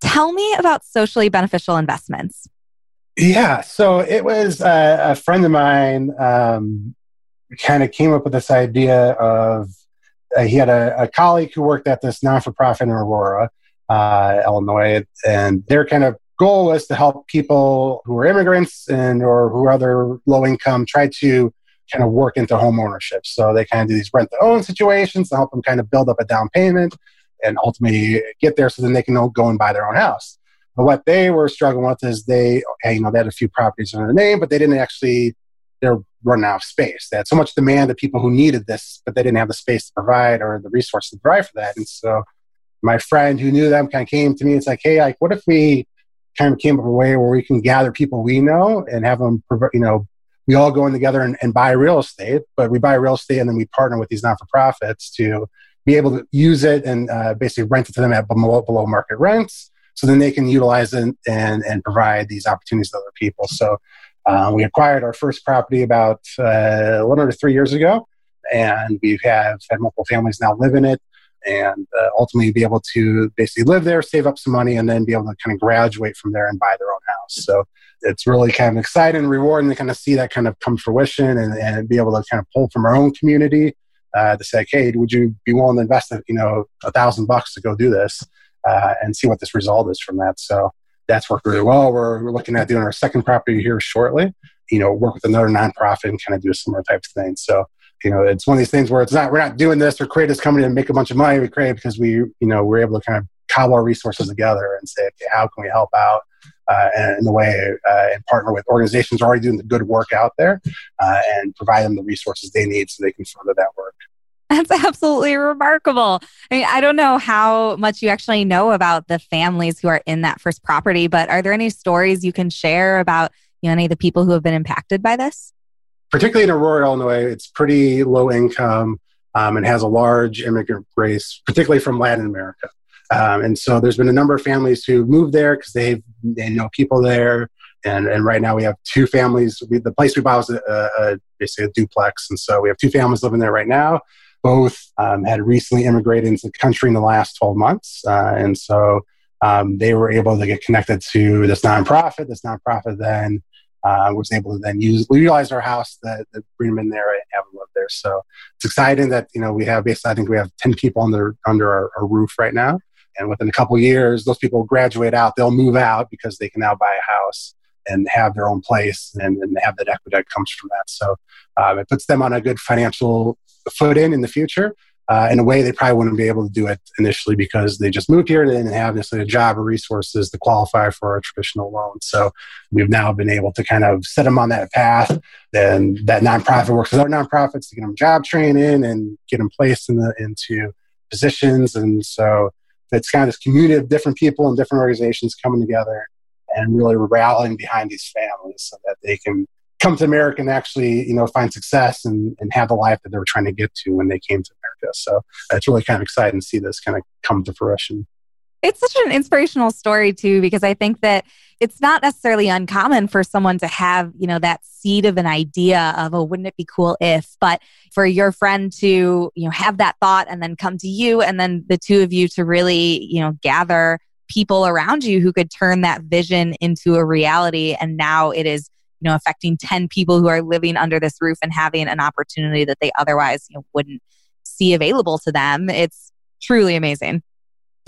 Tell 0.00 0.32
me 0.32 0.54
about 0.58 0.84
socially 0.84 1.28
beneficial 1.28 1.76
investments 1.76 2.48
yeah, 3.18 3.62
so 3.62 3.98
it 3.98 4.24
was 4.24 4.60
uh, 4.60 4.98
a 5.00 5.14
friend 5.16 5.44
of 5.44 5.50
mine 5.50 6.12
um, 6.20 6.94
kind 7.58 7.82
of 7.82 7.90
came 7.90 8.12
up 8.12 8.22
with 8.22 8.32
this 8.32 8.50
idea 8.50 9.10
of 9.12 9.70
uh, 10.36 10.42
he 10.42 10.56
had 10.56 10.68
a, 10.68 11.02
a, 11.02 11.08
colleague 11.08 11.52
who 11.52 11.62
worked 11.62 11.88
at 11.88 12.00
this 12.00 12.22
non 12.22 12.40
for 12.40 12.52
profit 12.52 12.86
in 12.86 12.90
Aurora, 12.90 13.50
uh, 13.88 14.42
Illinois, 14.44 15.04
and 15.26 15.64
their 15.66 15.84
kind 15.84 16.04
of 16.04 16.16
goal 16.38 16.66
was 16.66 16.86
to 16.86 16.94
help 16.94 17.26
people 17.26 18.02
who 18.04 18.16
are 18.18 18.24
immigrants 18.24 18.88
and 18.88 19.22
or 19.22 19.50
who 19.50 19.64
are 19.64 19.72
other 19.72 20.18
low 20.26 20.46
income 20.46 20.86
try 20.86 21.08
to 21.18 21.52
kind 21.92 22.04
of 22.04 22.10
work 22.12 22.36
into 22.36 22.56
home 22.56 22.78
ownership. 22.78 23.26
So 23.26 23.52
they 23.52 23.64
kind 23.64 23.82
of 23.82 23.88
do 23.88 23.94
these 23.94 24.10
rent 24.12 24.30
to 24.30 24.38
own 24.40 24.62
situations 24.62 25.30
to 25.30 25.36
help 25.36 25.50
them 25.50 25.62
kind 25.62 25.80
of 25.80 25.90
build 25.90 26.08
up 26.08 26.20
a 26.20 26.24
down 26.24 26.50
payment 26.50 26.94
and 27.42 27.58
ultimately 27.64 28.22
get 28.40 28.56
there 28.56 28.70
so 28.70 28.82
then 28.82 28.92
they 28.92 29.02
can 29.02 29.14
go 29.32 29.48
and 29.48 29.58
buy 29.58 29.72
their 29.72 29.88
own 29.88 29.96
house. 29.96 30.37
But 30.78 30.84
what 30.84 31.06
they 31.06 31.30
were 31.30 31.48
struggling 31.48 31.84
with 31.84 32.04
is 32.04 32.24
they, 32.24 32.62
you 32.84 33.00
know, 33.00 33.10
they 33.10 33.18
had 33.18 33.26
a 33.26 33.32
few 33.32 33.48
properties 33.48 33.92
under 33.94 34.06
their 34.06 34.14
name, 34.14 34.38
but 34.38 34.48
they 34.48 34.58
didn't 34.58 34.78
actually, 34.78 35.34
they're 35.82 35.98
running 36.22 36.44
out 36.44 36.56
of 36.56 36.62
space. 36.62 37.08
They 37.10 37.16
had 37.16 37.26
so 37.26 37.34
much 37.34 37.52
demand 37.56 37.90
of 37.90 37.96
people 37.96 38.20
who 38.20 38.30
needed 38.30 38.68
this, 38.68 39.02
but 39.04 39.16
they 39.16 39.24
didn't 39.24 39.38
have 39.38 39.48
the 39.48 39.54
space 39.54 39.86
to 39.86 39.92
provide 39.94 40.40
or 40.40 40.60
the 40.62 40.68
resources 40.68 41.10
to 41.10 41.18
provide 41.18 41.48
for 41.48 41.56
that. 41.56 41.76
And 41.76 41.88
so 41.88 42.22
my 42.80 42.98
friend 42.98 43.40
who 43.40 43.50
knew 43.50 43.68
them 43.68 43.88
kind 43.88 44.04
of 44.04 44.08
came 44.08 44.36
to 44.36 44.44
me. 44.44 44.52
It's 44.52 44.68
like, 44.68 44.78
hey, 44.80 45.00
like, 45.00 45.16
what 45.18 45.32
if 45.32 45.42
we 45.48 45.88
kind 46.38 46.52
of 46.52 46.60
came 46.60 46.78
up 46.78 46.84
with 46.84 46.90
a 46.90 46.94
way 46.94 47.16
where 47.16 47.28
we 47.28 47.42
can 47.42 47.60
gather 47.60 47.90
people 47.90 48.22
we 48.22 48.40
know 48.40 48.86
and 48.88 49.04
have 49.04 49.18
them, 49.18 49.42
you 49.74 49.80
know, 49.80 50.06
we 50.46 50.54
all 50.54 50.70
go 50.70 50.86
in 50.86 50.92
together 50.92 51.22
and, 51.22 51.36
and 51.42 51.52
buy 51.52 51.72
real 51.72 51.98
estate, 51.98 52.42
but 52.56 52.70
we 52.70 52.78
buy 52.78 52.94
real 52.94 53.14
estate 53.14 53.40
and 53.40 53.48
then 53.48 53.56
we 53.56 53.66
partner 53.66 53.98
with 53.98 54.10
these 54.10 54.22
non 54.22 54.36
for 54.36 54.46
profits 54.46 55.10
to 55.16 55.48
be 55.84 55.96
able 55.96 56.16
to 56.16 56.24
use 56.30 56.62
it 56.62 56.84
and 56.84 57.10
uh, 57.10 57.34
basically 57.34 57.64
rent 57.64 57.88
it 57.88 57.94
to 57.94 58.00
them 58.00 58.12
at 58.12 58.28
below, 58.28 58.62
below 58.62 58.86
market 58.86 59.16
rents 59.16 59.72
so 59.98 60.06
then 60.06 60.20
they 60.20 60.30
can 60.30 60.46
utilize 60.46 60.92
it 60.94 61.12
and, 61.26 61.64
and 61.64 61.82
provide 61.82 62.28
these 62.28 62.46
opportunities 62.46 62.88
to 62.92 62.98
other 62.98 63.10
people. 63.16 63.48
So 63.48 63.78
uh, 64.26 64.52
we 64.54 64.62
acquired 64.62 65.02
our 65.02 65.12
first 65.12 65.44
property 65.44 65.82
about 65.82 66.20
uh, 66.38 67.02
little 67.02 67.20
under 67.20 67.32
three 67.32 67.52
years 67.52 67.72
ago, 67.72 68.06
and 68.54 69.00
we 69.02 69.18
have 69.24 69.58
had 69.68 69.80
multiple 69.80 70.04
families 70.04 70.38
now 70.40 70.54
live 70.54 70.76
in 70.76 70.84
it 70.84 71.02
and 71.48 71.84
uh, 72.00 72.10
ultimately 72.16 72.52
be 72.52 72.62
able 72.62 72.80
to 72.94 73.28
basically 73.36 73.64
live 73.64 73.82
there, 73.82 74.00
save 74.00 74.28
up 74.28 74.38
some 74.38 74.52
money, 74.52 74.76
and 74.76 74.88
then 74.88 75.04
be 75.04 75.14
able 75.14 75.24
to 75.24 75.34
kind 75.44 75.52
of 75.52 75.58
graduate 75.58 76.16
from 76.16 76.30
there 76.30 76.46
and 76.46 76.60
buy 76.60 76.76
their 76.78 76.92
own 76.92 77.00
house. 77.08 77.44
So 77.44 77.64
it's 78.02 78.24
really 78.24 78.52
kind 78.52 78.76
of 78.76 78.80
exciting 78.80 79.22
and 79.22 79.30
rewarding 79.30 79.68
to 79.70 79.74
kind 79.74 79.90
of 79.90 79.96
see 79.96 80.14
that 80.14 80.30
kind 80.30 80.46
of 80.46 80.56
come 80.60 80.76
fruition 80.76 81.36
and, 81.38 81.54
and 81.54 81.88
be 81.88 81.96
able 81.96 82.12
to 82.12 82.22
kind 82.30 82.40
of 82.40 82.46
pull 82.54 82.68
from 82.72 82.86
our 82.86 82.94
own 82.94 83.12
community 83.14 83.74
uh, 84.16 84.36
to 84.36 84.44
say, 84.44 84.64
hey, 84.70 84.92
would 84.94 85.10
you 85.10 85.34
be 85.44 85.52
willing 85.52 85.76
to 85.76 85.82
invest, 85.82 86.12
you 86.28 86.36
know, 86.36 86.66
a 86.84 86.92
thousand 86.92 87.26
bucks 87.26 87.52
to 87.54 87.60
go 87.60 87.74
do 87.74 87.90
this? 87.90 88.22
Uh, 88.68 88.94
and 89.02 89.16
see 89.16 89.26
what 89.26 89.40
this 89.40 89.54
result 89.54 89.90
is 89.90 90.00
from 90.00 90.18
that. 90.18 90.38
So 90.38 90.72
that's 91.06 91.30
worked 91.30 91.46
really 91.46 91.62
well. 91.62 91.92
We're, 91.92 92.22
we're 92.22 92.32
looking 92.32 92.56
at 92.56 92.68
doing 92.68 92.82
our 92.82 92.92
second 92.92 93.22
property 93.22 93.62
here 93.62 93.80
shortly. 93.80 94.34
You 94.70 94.78
know, 94.78 94.92
work 94.92 95.14
with 95.14 95.24
another 95.24 95.48
nonprofit 95.48 96.10
and 96.10 96.22
kind 96.22 96.36
of 96.36 96.42
do 96.42 96.50
a 96.50 96.54
similar 96.54 96.82
type 96.82 97.00
of 97.06 97.22
thing. 97.22 97.36
So 97.36 97.64
you 98.04 98.10
know, 98.10 98.22
it's 98.22 98.46
one 98.46 98.56
of 98.56 98.58
these 98.58 98.70
things 98.70 98.90
where 98.90 99.02
it's 99.02 99.12
not 99.12 99.32
we're 99.32 99.38
not 99.38 99.56
doing 99.56 99.78
this 99.78 100.00
or 100.00 100.06
create 100.06 100.28
this 100.28 100.40
company 100.40 100.64
and 100.64 100.74
make 100.74 100.88
a 100.88 100.92
bunch 100.92 101.10
of 101.10 101.16
money. 101.16 101.40
We 101.40 101.48
create 101.48 101.76
because 101.76 101.98
we 101.98 102.10
you 102.10 102.32
know 102.40 102.64
we're 102.64 102.78
able 102.78 103.00
to 103.00 103.04
kind 103.04 103.18
of 103.18 103.26
cobble 103.48 103.74
our 103.74 103.82
resources 103.82 104.28
together 104.28 104.76
and 104.78 104.88
say, 104.88 105.02
okay, 105.02 105.26
how 105.32 105.48
can 105.48 105.64
we 105.64 105.70
help 105.70 105.90
out? 105.96 106.22
Uh, 106.68 106.90
in 107.18 107.24
the 107.24 107.32
way 107.32 107.72
uh, 107.88 108.08
and 108.12 108.24
partner 108.26 108.52
with 108.52 108.62
organizations 108.68 109.22
already 109.22 109.40
doing 109.40 109.56
the 109.56 109.62
good 109.62 109.84
work 109.84 110.12
out 110.12 110.32
there 110.36 110.60
uh, 111.00 111.20
and 111.36 111.56
provide 111.56 111.82
them 111.82 111.96
the 111.96 112.02
resources 112.02 112.50
they 112.50 112.66
need 112.66 112.90
so 112.90 113.02
they 113.02 113.10
can 113.10 113.24
further 113.24 113.54
that 113.56 113.68
work. 113.74 113.94
That's 114.50 114.70
absolutely 114.70 115.36
remarkable. 115.36 116.20
I 116.50 116.54
mean, 116.54 116.64
I 116.66 116.80
don't 116.80 116.96
know 116.96 117.18
how 117.18 117.76
much 117.76 118.00
you 118.00 118.08
actually 118.08 118.46
know 118.46 118.72
about 118.72 119.06
the 119.06 119.18
families 119.18 119.78
who 119.78 119.88
are 119.88 120.00
in 120.06 120.22
that 120.22 120.40
first 120.40 120.64
property, 120.64 121.06
but 121.06 121.28
are 121.28 121.42
there 121.42 121.52
any 121.52 121.68
stories 121.68 122.24
you 122.24 122.32
can 122.32 122.48
share 122.48 122.98
about 122.98 123.30
you 123.60 123.68
know, 123.68 123.72
any 123.72 123.84
of 123.84 123.90
the 123.90 123.96
people 123.96 124.24
who 124.24 124.32
have 124.32 124.42
been 124.42 124.54
impacted 124.54 125.02
by 125.02 125.16
this? 125.16 125.52
Particularly 126.10 126.44
in 126.44 126.50
Aurora, 126.50 126.86
Illinois, 126.86 127.24
it's 127.24 127.46
pretty 127.46 128.04
low 128.04 128.30
income 128.30 128.98
um, 129.34 129.58
and 129.58 129.66
has 129.66 129.82
a 129.82 129.86
large 129.86 130.40
immigrant 130.40 130.86
base, 130.96 131.42
particularly 131.44 131.80
from 131.80 131.98
Latin 131.98 132.24
America. 132.24 132.70
Um, 133.10 133.44
and 133.44 133.58
so 133.58 133.80
there's 133.80 133.98
been 133.98 134.08
a 134.08 134.12
number 134.12 134.34
of 134.34 134.40
families 134.40 134.84
who 134.84 135.04
moved 135.04 135.34
there 135.34 135.56
because 135.56 135.72
they 135.72 136.02
they 136.22 136.48
know 136.48 136.70
people 136.72 137.02
there. 137.02 137.50
And, 137.84 138.08
and 138.08 138.24
right 138.24 138.42
now 138.42 138.56
we 138.56 138.64
have 138.64 138.74
two 138.84 139.06
families. 139.06 139.62
We, 139.70 139.78
the 139.78 139.92
place 139.92 140.16
we 140.16 140.22
bought 140.22 140.38
was 140.38 140.50
a, 140.50 140.90
a, 140.98 141.18
basically 141.38 141.66
a 141.66 141.70
duplex. 141.70 142.28
And 142.28 142.38
so 142.38 142.60
we 142.60 142.68
have 142.68 142.76
two 142.76 142.90
families 142.90 143.22
living 143.22 143.38
there 143.38 143.52
right 143.52 143.68
now 143.68 144.00
both 144.42 144.78
um, 144.98 145.24
had 145.24 145.42
recently 145.42 145.84
immigrated 145.84 146.28
into 146.28 146.46
the 146.46 146.58
country 146.58 146.88
in 146.88 146.94
the 146.94 147.00
last 147.00 147.34
12 147.34 147.56
months. 147.56 148.02
Uh, 148.06 148.34
and 148.36 148.56
so 148.56 149.00
um, 149.42 149.78
they 149.78 149.94
were 149.94 150.10
able 150.10 150.38
to 150.38 150.46
get 150.46 150.62
connected 150.62 151.00
to 151.12 151.46
this 151.46 151.62
nonprofit. 151.62 152.28
This 152.28 152.42
nonprofit 152.42 152.98
then 152.98 153.42
uh, 153.84 154.10
was 154.12 154.32
able 154.32 154.52
to 154.52 154.58
then 154.58 154.80
use 154.80 155.06
utilize 155.10 155.52
our 155.52 155.60
house 155.60 155.98
that, 156.02 156.26
that 156.32 156.42
bring 156.56 156.70
them 156.70 156.80
in 156.80 156.90
there 156.90 157.10
and 157.10 157.22
have 157.32 157.44
them 157.44 157.58
live 157.58 157.68
there. 157.74 157.88
So 157.88 158.22
it's 158.56 158.64
exciting 158.64 159.08
that 159.10 159.28
you 159.34 159.40
know 159.40 159.52
we 159.52 159.64
have 159.66 159.84
basically 159.84 160.10
I 160.10 160.14
think 160.14 160.28
we 160.28 160.36
have 160.36 160.50
10 160.58 160.74
people 160.74 161.02
under 161.02 161.36
under 161.46 161.72
our, 161.72 161.90
our 161.96 162.06
roof 162.06 162.34
right 162.38 162.54
now. 162.54 162.80
And 163.18 163.28
within 163.28 163.48
a 163.48 163.52
couple 163.52 163.76
years, 163.78 164.24
those 164.24 164.38
people 164.38 164.62
graduate 164.62 165.14
out. 165.14 165.34
They'll 165.36 165.50
move 165.50 165.74
out 165.76 166.08
because 166.10 166.38
they 166.38 166.48
can 166.48 166.60
now 166.60 166.76
buy 166.76 166.94
a 166.94 167.10
house 167.10 167.54
and 167.88 168.06
have 168.10 168.34
their 168.34 168.48
own 168.48 168.60
place 168.60 169.16
and, 169.20 169.38
and 169.38 169.58
have 169.60 169.76
that 169.76 169.88
equity 169.88 170.16
that 170.16 170.28
comes 170.28 170.50
from 170.50 170.68
that. 170.70 170.88
So 170.88 171.16
um, 171.56 171.78
it 171.78 171.88
puts 171.88 172.06
them 172.06 172.22
on 172.22 172.32
a 172.32 172.40
good 172.40 172.60
financial 172.60 173.38
foot 173.70 173.98
in 173.98 174.12
in 174.12 174.20
the 174.20 174.28
future. 174.28 174.74
Uh, 175.10 175.26
in 175.32 175.38
a 175.38 175.44
way 175.44 175.62
they 175.62 175.72
probably 175.72 175.96
wouldn't 175.96 176.18
be 176.18 176.28
able 176.28 176.46
to 176.46 176.52
do 176.52 176.66
it 176.66 176.78
initially 176.98 177.34
because 177.34 177.78
they 177.78 177.88
just 177.88 178.10
moved 178.10 178.28
here 178.28 178.42
and 178.42 178.50
didn't 178.50 178.70
have 178.70 178.94
necessarily 178.94 179.24
a 179.24 179.26
job 179.26 179.56
or 179.56 179.62
resources 179.62 180.28
to 180.28 180.36
qualify 180.36 180.90
for 180.90 181.16
a 181.16 181.22
traditional 181.22 181.72
loan. 181.72 181.96
So 182.02 182.30
we've 182.70 182.90
now 182.90 183.14
been 183.14 183.30
able 183.30 183.50
to 183.54 183.64
kind 183.64 183.84
of 183.84 184.04
set 184.04 184.24
them 184.24 184.38
on 184.38 184.50
that 184.50 184.70
path. 184.72 185.18
Then 185.50 185.96
that 186.04 186.22
nonprofit 186.22 186.68
works 186.68 186.92
with 186.92 187.00
other 187.00 187.08
nonprofits 187.08 187.70
to 187.70 187.76
get 187.76 187.80
them 187.80 187.96
job 187.96 188.24
training 188.24 188.84
and 188.84 189.16
get 189.30 189.38
them 189.38 189.48
placed 189.48 189.88
in 189.88 189.96
the, 189.96 190.12
into 190.18 190.72
positions. 191.10 191.74
And 191.74 192.04
so 192.04 192.50
it's 192.92 193.10
kind 193.10 193.22
of 193.22 193.28
this 193.28 193.38
community 193.38 193.74
of 193.74 193.88
different 193.88 194.18
people 194.18 194.46
and 194.46 194.58
different 194.58 194.82
organizations 194.82 195.34
coming 195.34 195.62
together 195.62 196.06
and 196.54 196.76
really 196.76 196.96
rallying 196.96 197.56
behind 197.56 197.88
these 197.88 198.12
families 198.14 198.56
so 198.58 198.76
that 198.84 198.96
they 199.02 199.16
can 199.16 199.46
come 199.80 199.96
to 199.96 200.04
America 200.04 200.40
and 200.40 200.50
actually, 200.50 201.06
you 201.06 201.14
know, 201.14 201.26
find 201.26 201.52
success 201.52 202.04
and, 202.04 202.36
and 202.40 202.52
have 202.52 202.68
the 202.68 202.74
life 202.74 202.98
that 203.02 203.10
they 203.10 203.18
were 203.18 203.24
trying 203.26 203.44
to 203.44 203.52
get 203.52 203.74
to 203.74 203.90
when 203.90 204.08
they 204.08 204.18
came 204.18 204.42
to 204.42 204.50
America. 204.62 204.94
So 204.94 205.20
it's 205.52 205.68
really 205.68 205.82
kind 205.82 205.96
of 205.96 206.02
exciting 206.02 206.40
to 206.40 206.46
see 206.46 206.58
this 206.58 206.80
kind 206.80 206.96
of 206.96 207.04
come 207.22 207.44
to 207.44 207.52
fruition. 207.54 208.06
It's 208.60 208.80
such 208.80 208.96
an 209.04 209.12
inspirational 209.12 209.70
story 209.70 210.12
too, 210.12 210.40
because 210.40 210.64
I 210.64 210.74
think 210.74 211.00
that 211.02 211.24
it's 211.60 211.80
not 211.80 212.02
necessarily 212.02 212.48
uncommon 212.48 213.06
for 213.06 213.22
someone 213.22 213.58
to 213.58 213.68
have, 213.68 214.12
you 214.18 214.26
know, 214.26 214.40
that 214.40 214.64
seed 214.64 215.04
of 215.06 215.16
an 215.16 215.26
idea 215.26 215.94
of, 215.96 216.12
oh, 216.12 216.24
wouldn't 216.24 216.48
it 216.48 216.56
be 216.56 216.66
cool 216.66 216.96
if, 217.00 217.36
but 217.40 217.62
for 217.92 218.04
your 218.04 218.32
friend 218.32 218.72
to, 218.78 219.30
you 219.32 219.44
know, 219.44 219.50
have 219.50 219.78
that 219.78 219.94
thought 220.00 220.26
and 220.28 220.42
then 220.42 220.56
come 220.56 220.76
to 220.78 220.88
you 220.88 221.20
and 221.22 221.38
then 221.38 221.64
the 221.68 221.78
two 221.78 222.02
of 222.02 222.12
you 222.12 222.26
to 222.28 222.44
really, 222.44 223.04
you 223.04 223.20
know, 223.20 223.38
gather 223.42 224.00
people 224.28 224.66
around 224.66 225.04
you 225.04 225.20
who 225.20 225.32
could 225.32 225.50
turn 225.52 225.82
that 225.82 226.02
vision 226.02 226.54
into 226.54 226.96
a 226.96 227.04
reality. 227.04 227.76
And 227.80 227.96
now 227.96 228.30
it 228.30 228.44
is 228.44 228.68
you 229.00 229.08
know 229.08 229.14
affecting 229.14 229.56
10 229.56 229.88
people 229.88 230.20
who 230.20 230.28
are 230.28 230.42
living 230.42 230.76
under 230.76 231.00
this 231.00 231.16
roof 231.20 231.38
and 231.42 231.52
having 231.52 231.88
an 231.88 232.00
opportunity 232.00 232.64
that 232.64 232.78
they 232.80 232.90
otherwise 232.98 233.46
you 233.48 233.56
know, 233.56 233.64
wouldn't 233.74 234.02
see 234.44 234.74
available 234.74 235.18
to 235.18 235.32
them 235.32 235.70
it's 235.70 236.12
truly 236.40 236.76
amazing 236.76 237.22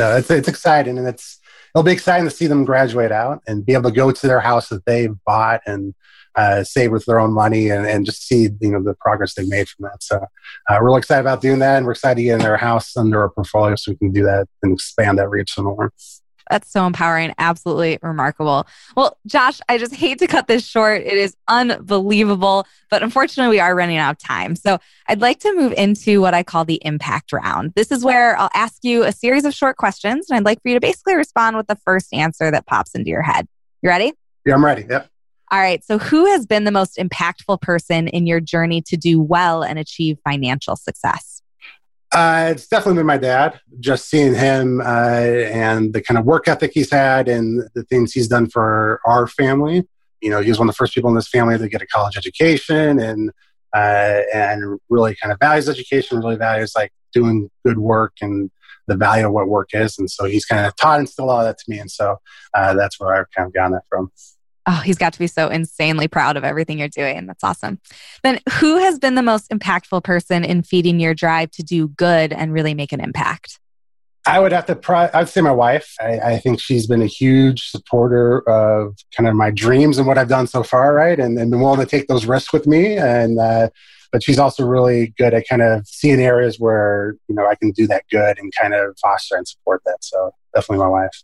no, 0.01 0.17
it's 0.17 0.31
it's 0.31 0.49
exciting, 0.49 0.97
and 0.97 1.07
it's 1.07 1.39
it'll 1.75 1.85
be 1.85 1.93
exciting 1.93 2.27
to 2.27 2.35
see 2.35 2.47
them 2.47 2.65
graduate 2.65 3.13
out 3.13 3.43
and 3.47 3.67
be 3.67 3.75
able 3.75 3.91
to 3.91 3.95
go 3.95 4.11
to 4.11 4.27
their 4.27 4.41
house 4.41 4.71
that 4.71 4.87
they've 4.87 5.15
bought 5.27 5.61
and 5.67 5.95
uh, 6.35 6.65
save 6.65 6.91
with 6.91 7.05
their 7.05 7.21
own 7.21 7.35
money 7.35 7.69
and, 7.69 7.87
and 7.87 8.07
just 8.07 8.27
see 8.27 8.49
you 8.63 8.71
know 8.71 8.83
the 8.83 8.95
progress 8.95 9.35
they've 9.35 9.47
made 9.47 9.69
from 9.69 9.83
that. 9.83 10.03
So 10.03 10.17
uh, 10.17 10.79
we're 10.81 10.87
really 10.87 11.01
excited 11.01 11.21
about 11.21 11.43
doing 11.43 11.59
that, 11.59 11.77
and 11.77 11.85
we're 11.85 11.93
excited 11.93 12.15
to 12.15 12.23
get 12.23 12.33
in 12.33 12.39
their 12.39 12.57
house 12.57 12.97
under 12.97 13.21
our 13.21 13.29
portfolio 13.29 13.77
so 13.77 13.93
we 13.93 13.97
can 13.97 14.11
do 14.11 14.23
that 14.23 14.47
and 14.63 14.73
expand 14.73 15.19
that 15.19 15.29
reach 15.29 15.53
some 15.53 15.67
more. 15.67 15.93
That's 16.51 16.71
so 16.71 16.85
empowering. 16.85 17.33
Absolutely 17.39 17.99
remarkable. 18.03 18.67
Well, 18.97 19.17
Josh, 19.27 19.61
I 19.69 19.79
just 19.79 19.95
hate 19.95 20.19
to 20.19 20.27
cut 20.27 20.49
this 20.49 20.67
short. 20.67 21.03
It 21.03 21.15
is 21.15 21.37
unbelievable, 21.47 22.67
but 22.91 23.03
unfortunately, 23.05 23.57
we 23.57 23.61
are 23.61 23.75
running 23.75 23.97
out 23.97 24.11
of 24.11 24.19
time. 24.19 24.57
So 24.57 24.79
I'd 25.07 25.21
like 25.21 25.39
to 25.41 25.55
move 25.55 25.73
into 25.75 26.21
what 26.21 26.35
I 26.35 26.43
call 26.43 26.65
the 26.65 26.81
impact 26.85 27.33
round. 27.33 27.73
This 27.77 27.93
is 27.93 28.05
where 28.05 28.37
I'll 28.37 28.51
ask 28.53 28.83
you 28.83 29.05
a 29.05 29.13
series 29.13 29.45
of 29.45 29.55
short 29.55 29.77
questions, 29.77 30.29
and 30.29 30.37
I'd 30.37 30.45
like 30.45 30.61
for 30.61 30.69
you 30.69 30.75
to 30.75 30.81
basically 30.81 31.15
respond 31.15 31.57
with 31.57 31.69
the 31.69 31.77
first 31.77 32.13
answer 32.13 32.51
that 32.51 32.67
pops 32.67 32.95
into 32.97 33.09
your 33.09 33.23
head. 33.23 33.47
You 33.83 33.89
ready? 33.89 34.13
Yeah, 34.45 34.55
I'm 34.55 34.65
ready. 34.65 34.87
Yep. 34.91 35.09
All 35.53 35.61
right. 35.61 35.85
So, 35.85 35.99
who 35.99 36.27
has 36.27 36.47
been 36.47 36.65
the 36.65 36.71
most 36.71 36.97
impactful 36.97 37.61
person 37.61 38.09
in 38.09 38.27
your 38.27 38.41
journey 38.41 38.83
to 38.83 38.97
do 38.97 39.21
well 39.21 39.63
and 39.63 39.79
achieve 39.79 40.19
financial 40.25 40.77
success? 40.77 41.43
Uh, 42.13 42.49
it's 42.51 42.67
definitely 42.67 42.99
been 42.99 43.07
my 43.07 43.19
dad. 43.19 43.61
Just 43.79 44.09
seeing 44.09 44.35
him 44.35 44.81
uh, 44.81 44.85
and 44.85 45.93
the 45.93 46.03
kind 46.03 46.19
of 46.19 46.25
work 46.25 46.49
ethic 46.49 46.73
he's 46.75 46.91
had 46.91 47.29
and 47.29 47.63
the 47.75 47.85
things 47.85 48.13
he's 48.13 48.29
done 48.29 48.49
for 48.49 49.01
our 49.07 49.27
family. 49.27 49.87
You 50.21 50.31
know, 50.31 50.41
he 50.41 50.49
was 50.49 50.59
one 50.59 50.69
of 50.69 50.75
the 50.75 50.77
first 50.77 50.95
people 50.95 51.09
in 51.11 51.17
this 51.17 51.29
family 51.29 51.57
to 51.57 51.69
get 51.69 51.83
a 51.83 51.87
college 51.87 52.17
education 52.17 52.99
and 52.99 53.31
uh, 53.75 54.23
and 54.35 54.81
really 54.89 55.15
kind 55.23 55.33
of 55.33 55.39
values 55.39 55.69
education. 55.69 56.19
Really 56.19 56.37
values 56.37 56.73
like 56.75 56.93
doing 57.13 57.49
good 57.65 57.79
work 57.79 58.15
and 58.21 58.51
the 58.89 58.97
value 58.97 59.27
of 59.27 59.33
what 59.33 59.49
work 59.49 59.71
is. 59.73 59.99
And 59.99 60.11
so 60.11 60.25
he's 60.25 60.45
kind 60.45 60.67
of 60.67 60.75
taught 60.77 60.99
and 60.99 61.07
instilled 61.07 61.31
all 61.31 61.45
that 61.45 61.59
to 61.59 61.65
me. 61.69 61.79
And 61.79 61.91
so 61.91 62.17
uh, 62.55 62.75
that's 62.75 62.99
where 62.99 63.15
I've 63.15 63.31
kind 63.35 63.47
of 63.47 63.55
gotten 63.55 63.73
that 63.73 63.85
from. 63.89 64.11
Oh, 64.67 64.81
he's 64.85 64.99
got 64.99 65.13
to 65.15 65.19
be 65.19 65.27
so 65.27 65.49
insanely 65.49 66.07
proud 66.07 66.37
of 66.37 66.45
everything 66.45 66.79
you're 66.79 66.89
doing. 66.89 67.27
That's 67.27 67.43
awesome. 67.43 67.81
Then, 68.23 68.41
who 68.59 68.77
has 68.77 68.99
been 68.99 69.15
the 69.15 69.23
most 69.23 69.51
impactful 69.51 70.05
person 70.05 70.45
in 70.45 70.63
feeding 70.63 71.01
your 71.01 71.15
drive 71.15 71.51
to 71.53 71.63
do 71.63 71.89
good 71.89 72.33
and 72.33 72.53
really 72.53 72.75
make 72.75 72.93
an 72.93 73.01
impact? 73.01 73.59
I 74.27 74.39
would 74.39 74.53
have 74.53 74.67
to. 74.67 74.77
Pro- 74.77 75.09
I'd 75.15 75.31
say 75.31 75.41
my 75.41 75.51
wife. 75.51 75.95
I, 76.01 76.19
I, 76.21 76.39
think 76.39 76.61
she's 76.61 76.87
been 76.87 77.01
a 77.01 77.07
huge 77.07 77.71
supporter 77.71 78.47
of 78.49 78.97
kind 79.17 79.27
of 79.27 79.35
my 79.35 79.51
dreams 79.51 79.97
and 79.97 80.07
what 80.07 80.19
I've 80.19 80.29
done 80.29 80.47
so 80.47 80.63
far, 80.63 80.93
right? 80.93 81.19
And, 81.19 81.39
and 81.39 81.51
been 81.51 81.61
willing 81.61 81.81
to 81.81 81.87
take 81.87 82.07
those 82.07 82.27
risks 82.27 82.53
with 82.53 82.67
me. 82.67 82.99
And 82.99 83.41
uh, 83.41 83.71
but 84.13 84.23
she's 84.23 84.39
also 84.39 84.65
really 84.67 85.15
good 85.17 85.33
at 85.33 85.49
kind 85.49 85.63
of 85.63 85.87
seeing 85.87 86.21
areas 86.21 86.61
where 86.61 87.17
you 87.29 87.35
know 87.35 87.47
I 87.47 87.55
can 87.55 87.71
do 87.71 87.87
that 87.87 88.05
good 88.11 88.39
and 88.39 88.53
kind 88.61 88.75
of 88.75 88.97
foster 89.01 89.37
and 89.37 89.49
support 89.49 89.83
that. 89.87 89.99
So 90.03 90.33
definitely 90.55 90.85
my 90.85 90.91
wife. 90.91 91.23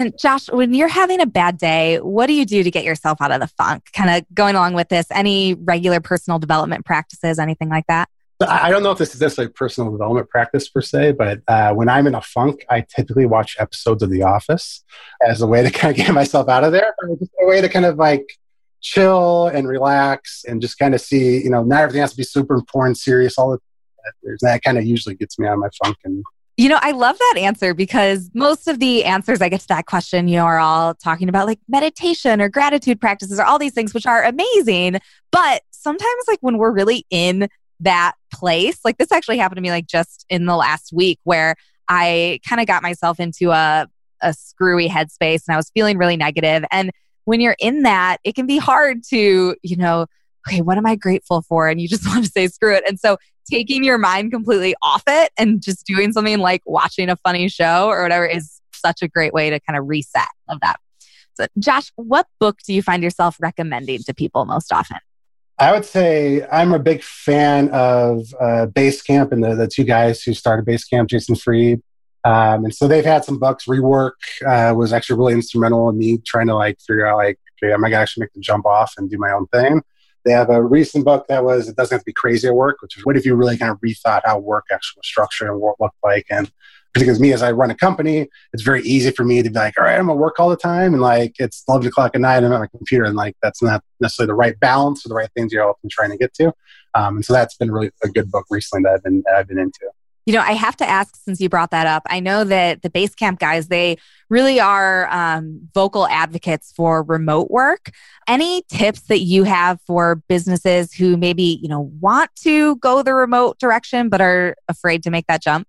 And 0.00 0.12
Josh, 0.18 0.50
when 0.50 0.74
you're 0.74 0.88
having 0.88 1.20
a 1.20 1.26
bad 1.26 1.56
day, 1.56 1.98
what 2.00 2.26
do 2.26 2.32
you 2.32 2.44
do 2.44 2.62
to 2.62 2.70
get 2.70 2.84
yourself 2.84 3.20
out 3.20 3.30
of 3.30 3.40
the 3.40 3.46
funk? 3.46 3.84
Kind 3.92 4.10
of 4.10 4.34
going 4.34 4.56
along 4.56 4.74
with 4.74 4.88
this, 4.88 5.06
any 5.10 5.54
regular 5.54 6.00
personal 6.00 6.38
development 6.38 6.84
practices, 6.84 7.38
anything 7.38 7.68
like 7.68 7.86
that? 7.86 8.08
I 8.40 8.70
don't 8.70 8.82
know 8.82 8.90
if 8.90 8.98
this 8.98 9.14
is 9.14 9.20
necessarily 9.20 9.52
personal 9.52 9.92
development 9.92 10.28
practice 10.28 10.68
per 10.68 10.80
se, 10.80 11.12
but 11.12 11.40
uh, 11.46 11.72
when 11.72 11.88
I'm 11.88 12.06
in 12.08 12.14
a 12.16 12.20
funk, 12.20 12.64
I 12.68 12.84
typically 12.94 13.26
watch 13.26 13.56
episodes 13.60 14.02
of 14.02 14.10
The 14.10 14.22
Office 14.22 14.82
as 15.26 15.40
a 15.40 15.46
way 15.46 15.62
to 15.62 15.70
kind 15.78 15.92
of 15.92 15.96
get 15.96 16.12
myself 16.12 16.48
out 16.48 16.64
of 16.64 16.72
there, 16.72 16.92
just 17.18 17.30
a 17.40 17.46
way 17.46 17.60
to 17.60 17.68
kind 17.68 17.84
of 17.84 17.96
like 17.96 18.26
chill 18.80 19.46
and 19.46 19.68
relax 19.68 20.44
and 20.46 20.60
just 20.60 20.78
kind 20.78 20.94
of 20.94 21.00
see, 21.00 21.42
you 21.42 21.50
know, 21.50 21.62
not 21.62 21.82
everything 21.82 22.00
has 22.00 22.10
to 22.10 22.16
be 22.16 22.24
super 22.24 22.54
important, 22.54 22.98
serious 22.98 23.38
all 23.38 23.52
the 23.52 23.58
that 24.40 24.62
kind 24.62 24.76
of 24.76 24.84
usually 24.84 25.14
gets 25.14 25.38
me 25.38 25.46
out 25.46 25.54
of 25.54 25.60
my 25.60 25.68
funk 25.82 25.96
and 26.04 26.22
you 26.56 26.68
know, 26.68 26.78
I 26.80 26.92
love 26.92 27.18
that 27.18 27.34
answer 27.38 27.74
because 27.74 28.30
most 28.32 28.68
of 28.68 28.78
the 28.78 29.04
answers 29.04 29.40
I 29.40 29.48
get 29.48 29.60
to 29.60 29.68
that 29.68 29.86
question, 29.86 30.28
you 30.28 30.36
know, 30.36 30.44
are 30.44 30.58
all 30.58 30.94
talking 30.94 31.28
about 31.28 31.46
like 31.46 31.58
meditation 31.68 32.40
or 32.40 32.48
gratitude 32.48 33.00
practices 33.00 33.40
or 33.40 33.44
all 33.44 33.58
these 33.58 33.72
things, 33.72 33.92
which 33.92 34.06
are 34.06 34.22
amazing. 34.22 35.00
But 35.32 35.62
sometimes, 35.70 36.24
like 36.28 36.38
when 36.42 36.58
we're 36.58 36.70
really 36.70 37.06
in 37.10 37.48
that 37.80 38.12
place, 38.32 38.78
like 38.84 38.98
this 38.98 39.10
actually 39.10 39.38
happened 39.38 39.56
to 39.56 39.62
me 39.62 39.70
like 39.70 39.86
just 39.86 40.24
in 40.28 40.46
the 40.46 40.54
last 40.54 40.92
week 40.92 41.18
where 41.24 41.56
I 41.88 42.38
kind 42.48 42.60
of 42.60 42.68
got 42.68 42.82
myself 42.82 43.18
into 43.18 43.50
a, 43.50 43.88
a 44.22 44.32
screwy 44.32 44.88
headspace 44.88 45.42
and 45.46 45.54
I 45.54 45.56
was 45.56 45.70
feeling 45.74 45.98
really 45.98 46.16
negative. 46.16 46.64
And 46.70 46.92
when 47.24 47.40
you're 47.40 47.56
in 47.58 47.82
that, 47.82 48.18
it 48.22 48.36
can 48.36 48.46
be 48.46 48.58
hard 48.58 49.02
to, 49.10 49.56
you 49.60 49.76
know, 49.76 50.06
okay, 50.46 50.60
what 50.60 50.78
am 50.78 50.86
I 50.86 50.94
grateful 50.94 51.42
for? 51.42 51.68
And 51.68 51.80
you 51.80 51.88
just 51.88 52.06
want 52.08 52.24
to 52.24 52.30
say, 52.30 52.46
screw 52.46 52.74
it. 52.74 52.84
And 52.86 52.98
so 53.00 53.16
taking 53.50 53.84
your 53.84 53.98
mind 53.98 54.32
completely 54.32 54.74
off 54.82 55.02
it 55.06 55.32
and 55.38 55.62
just 55.62 55.86
doing 55.86 56.12
something 56.12 56.38
like 56.38 56.62
watching 56.66 57.08
a 57.08 57.16
funny 57.16 57.48
show 57.48 57.88
or 57.88 58.02
whatever 58.02 58.26
is 58.26 58.60
such 58.72 59.02
a 59.02 59.08
great 59.08 59.32
way 59.32 59.50
to 59.50 59.60
kind 59.60 59.78
of 59.78 59.88
reset 59.88 60.28
of 60.48 60.58
that. 60.60 60.76
So, 61.34 61.46
Josh, 61.58 61.90
what 61.96 62.26
book 62.38 62.58
do 62.66 62.72
you 62.72 62.82
find 62.82 63.02
yourself 63.02 63.36
recommending 63.40 64.00
to 64.04 64.14
people 64.14 64.44
most 64.44 64.72
often? 64.72 64.98
I 65.58 65.72
would 65.72 65.84
say 65.84 66.46
I'm 66.50 66.72
a 66.72 66.78
big 66.78 67.02
fan 67.02 67.68
of 67.70 68.26
uh, 68.40 68.66
Basecamp 68.66 69.32
and 69.32 69.42
the, 69.42 69.54
the 69.54 69.68
two 69.68 69.84
guys 69.84 70.22
who 70.22 70.34
started 70.34 70.66
Basecamp, 70.66 71.08
Jason 71.08 71.36
Fried. 71.36 71.80
Um, 72.24 72.64
and 72.64 72.74
so 72.74 72.88
they've 72.88 73.04
had 73.04 73.24
some 73.24 73.38
books. 73.38 73.66
Rework 73.66 74.12
uh, 74.46 74.74
was 74.74 74.92
actually 74.92 75.18
really 75.18 75.34
instrumental 75.34 75.88
in 75.90 75.98
me 75.98 76.18
trying 76.18 76.46
to 76.48 76.54
like 76.54 76.78
figure 76.80 77.06
out 77.06 77.18
like, 77.18 77.38
okay, 77.62 77.72
am 77.72 77.84
I 77.84 77.90
gonna 77.90 78.02
actually 78.02 78.22
make 78.22 78.32
the 78.32 78.40
jump 78.40 78.66
off 78.66 78.94
and 78.96 79.10
do 79.10 79.18
my 79.18 79.30
own 79.30 79.46
thing? 79.48 79.82
They 80.24 80.32
have 80.32 80.50
a 80.50 80.62
recent 80.62 81.04
book 81.04 81.26
that 81.28 81.44
was 81.44 81.68
It 81.68 81.76
Doesn't 81.76 81.94
Have 81.94 82.00
to 82.00 82.06
Be 82.06 82.12
Crazy 82.12 82.48
at 82.48 82.54
Work, 82.54 82.80
which 82.80 82.96
is 82.96 83.04
what 83.04 83.16
if 83.16 83.26
you 83.26 83.34
really 83.34 83.58
kind 83.58 83.70
of 83.70 83.78
rethought 83.80 84.22
how 84.24 84.38
work 84.38 84.64
actually 84.72 85.00
was 85.00 85.06
structured 85.06 85.50
and 85.50 85.60
what 85.60 85.80
looked 85.80 85.98
like. 86.02 86.26
And 86.30 86.50
because 86.94 87.20
me, 87.20 87.32
as 87.32 87.42
I 87.42 87.50
run 87.50 87.70
a 87.70 87.74
company, 87.74 88.28
it's 88.52 88.62
very 88.62 88.82
easy 88.82 89.10
for 89.10 89.24
me 89.24 89.42
to 89.42 89.50
be 89.50 89.58
like, 89.58 89.74
all 89.78 89.84
right, 89.84 89.98
I'm 89.98 90.06
gonna 90.06 90.18
work 90.18 90.38
all 90.38 90.48
the 90.48 90.56
time. 90.56 90.94
And 90.94 91.02
like, 91.02 91.34
it's 91.38 91.64
11 91.68 91.88
o'clock 91.88 92.12
at 92.14 92.20
night 92.20 92.38
and 92.38 92.46
I'm 92.46 92.52
on 92.52 92.60
my 92.60 92.66
computer. 92.68 93.04
And 93.04 93.16
like, 93.16 93.36
that's 93.42 93.62
not 93.62 93.82
necessarily 94.00 94.28
the 94.28 94.34
right 94.34 94.58
balance 94.60 95.04
or 95.04 95.08
the 95.08 95.14
right 95.14 95.30
things 95.36 95.52
you're 95.52 95.68
often 95.68 95.90
trying 95.90 96.10
to 96.10 96.16
get 96.16 96.32
to. 96.34 96.52
Um, 96.94 97.16
and 97.16 97.24
so 97.24 97.32
that's 97.32 97.56
been 97.56 97.72
really 97.72 97.90
a 98.02 98.08
good 98.08 98.30
book 98.30 98.46
recently 98.48 98.84
that 98.84 98.94
I've 98.94 99.02
been, 99.02 99.22
I've 99.34 99.48
been 99.48 99.58
into. 99.58 99.90
You 100.26 100.32
know, 100.32 100.40
I 100.40 100.52
have 100.52 100.76
to 100.78 100.88
ask 100.88 101.16
since 101.16 101.40
you 101.40 101.48
brought 101.48 101.70
that 101.72 101.86
up. 101.86 102.02
I 102.06 102.20
know 102.20 102.44
that 102.44 102.80
the 102.80 102.88
Basecamp 102.88 103.38
guys, 103.38 103.68
they 103.68 103.98
really 104.30 104.58
are 104.58 105.06
um, 105.10 105.68
vocal 105.74 106.06
advocates 106.06 106.72
for 106.74 107.02
remote 107.02 107.50
work. 107.50 107.90
Any 108.26 108.62
tips 108.68 109.02
that 109.02 109.20
you 109.20 109.44
have 109.44 109.80
for 109.86 110.16
businesses 110.28 110.94
who 110.94 111.18
maybe, 111.18 111.58
you 111.62 111.68
know, 111.68 111.92
want 112.00 112.30
to 112.42 112.76
go 112.76 113.02
the 113.02 113.14
remote 113.14 113.58
direction 113.58 114.08
but 114.08 114.22
are 114.22 114.56
afraid 114.68 115.02
to 115.02 115.10
make 115.10 115.26
that 115.26 115.42
jump? 115.42 115.68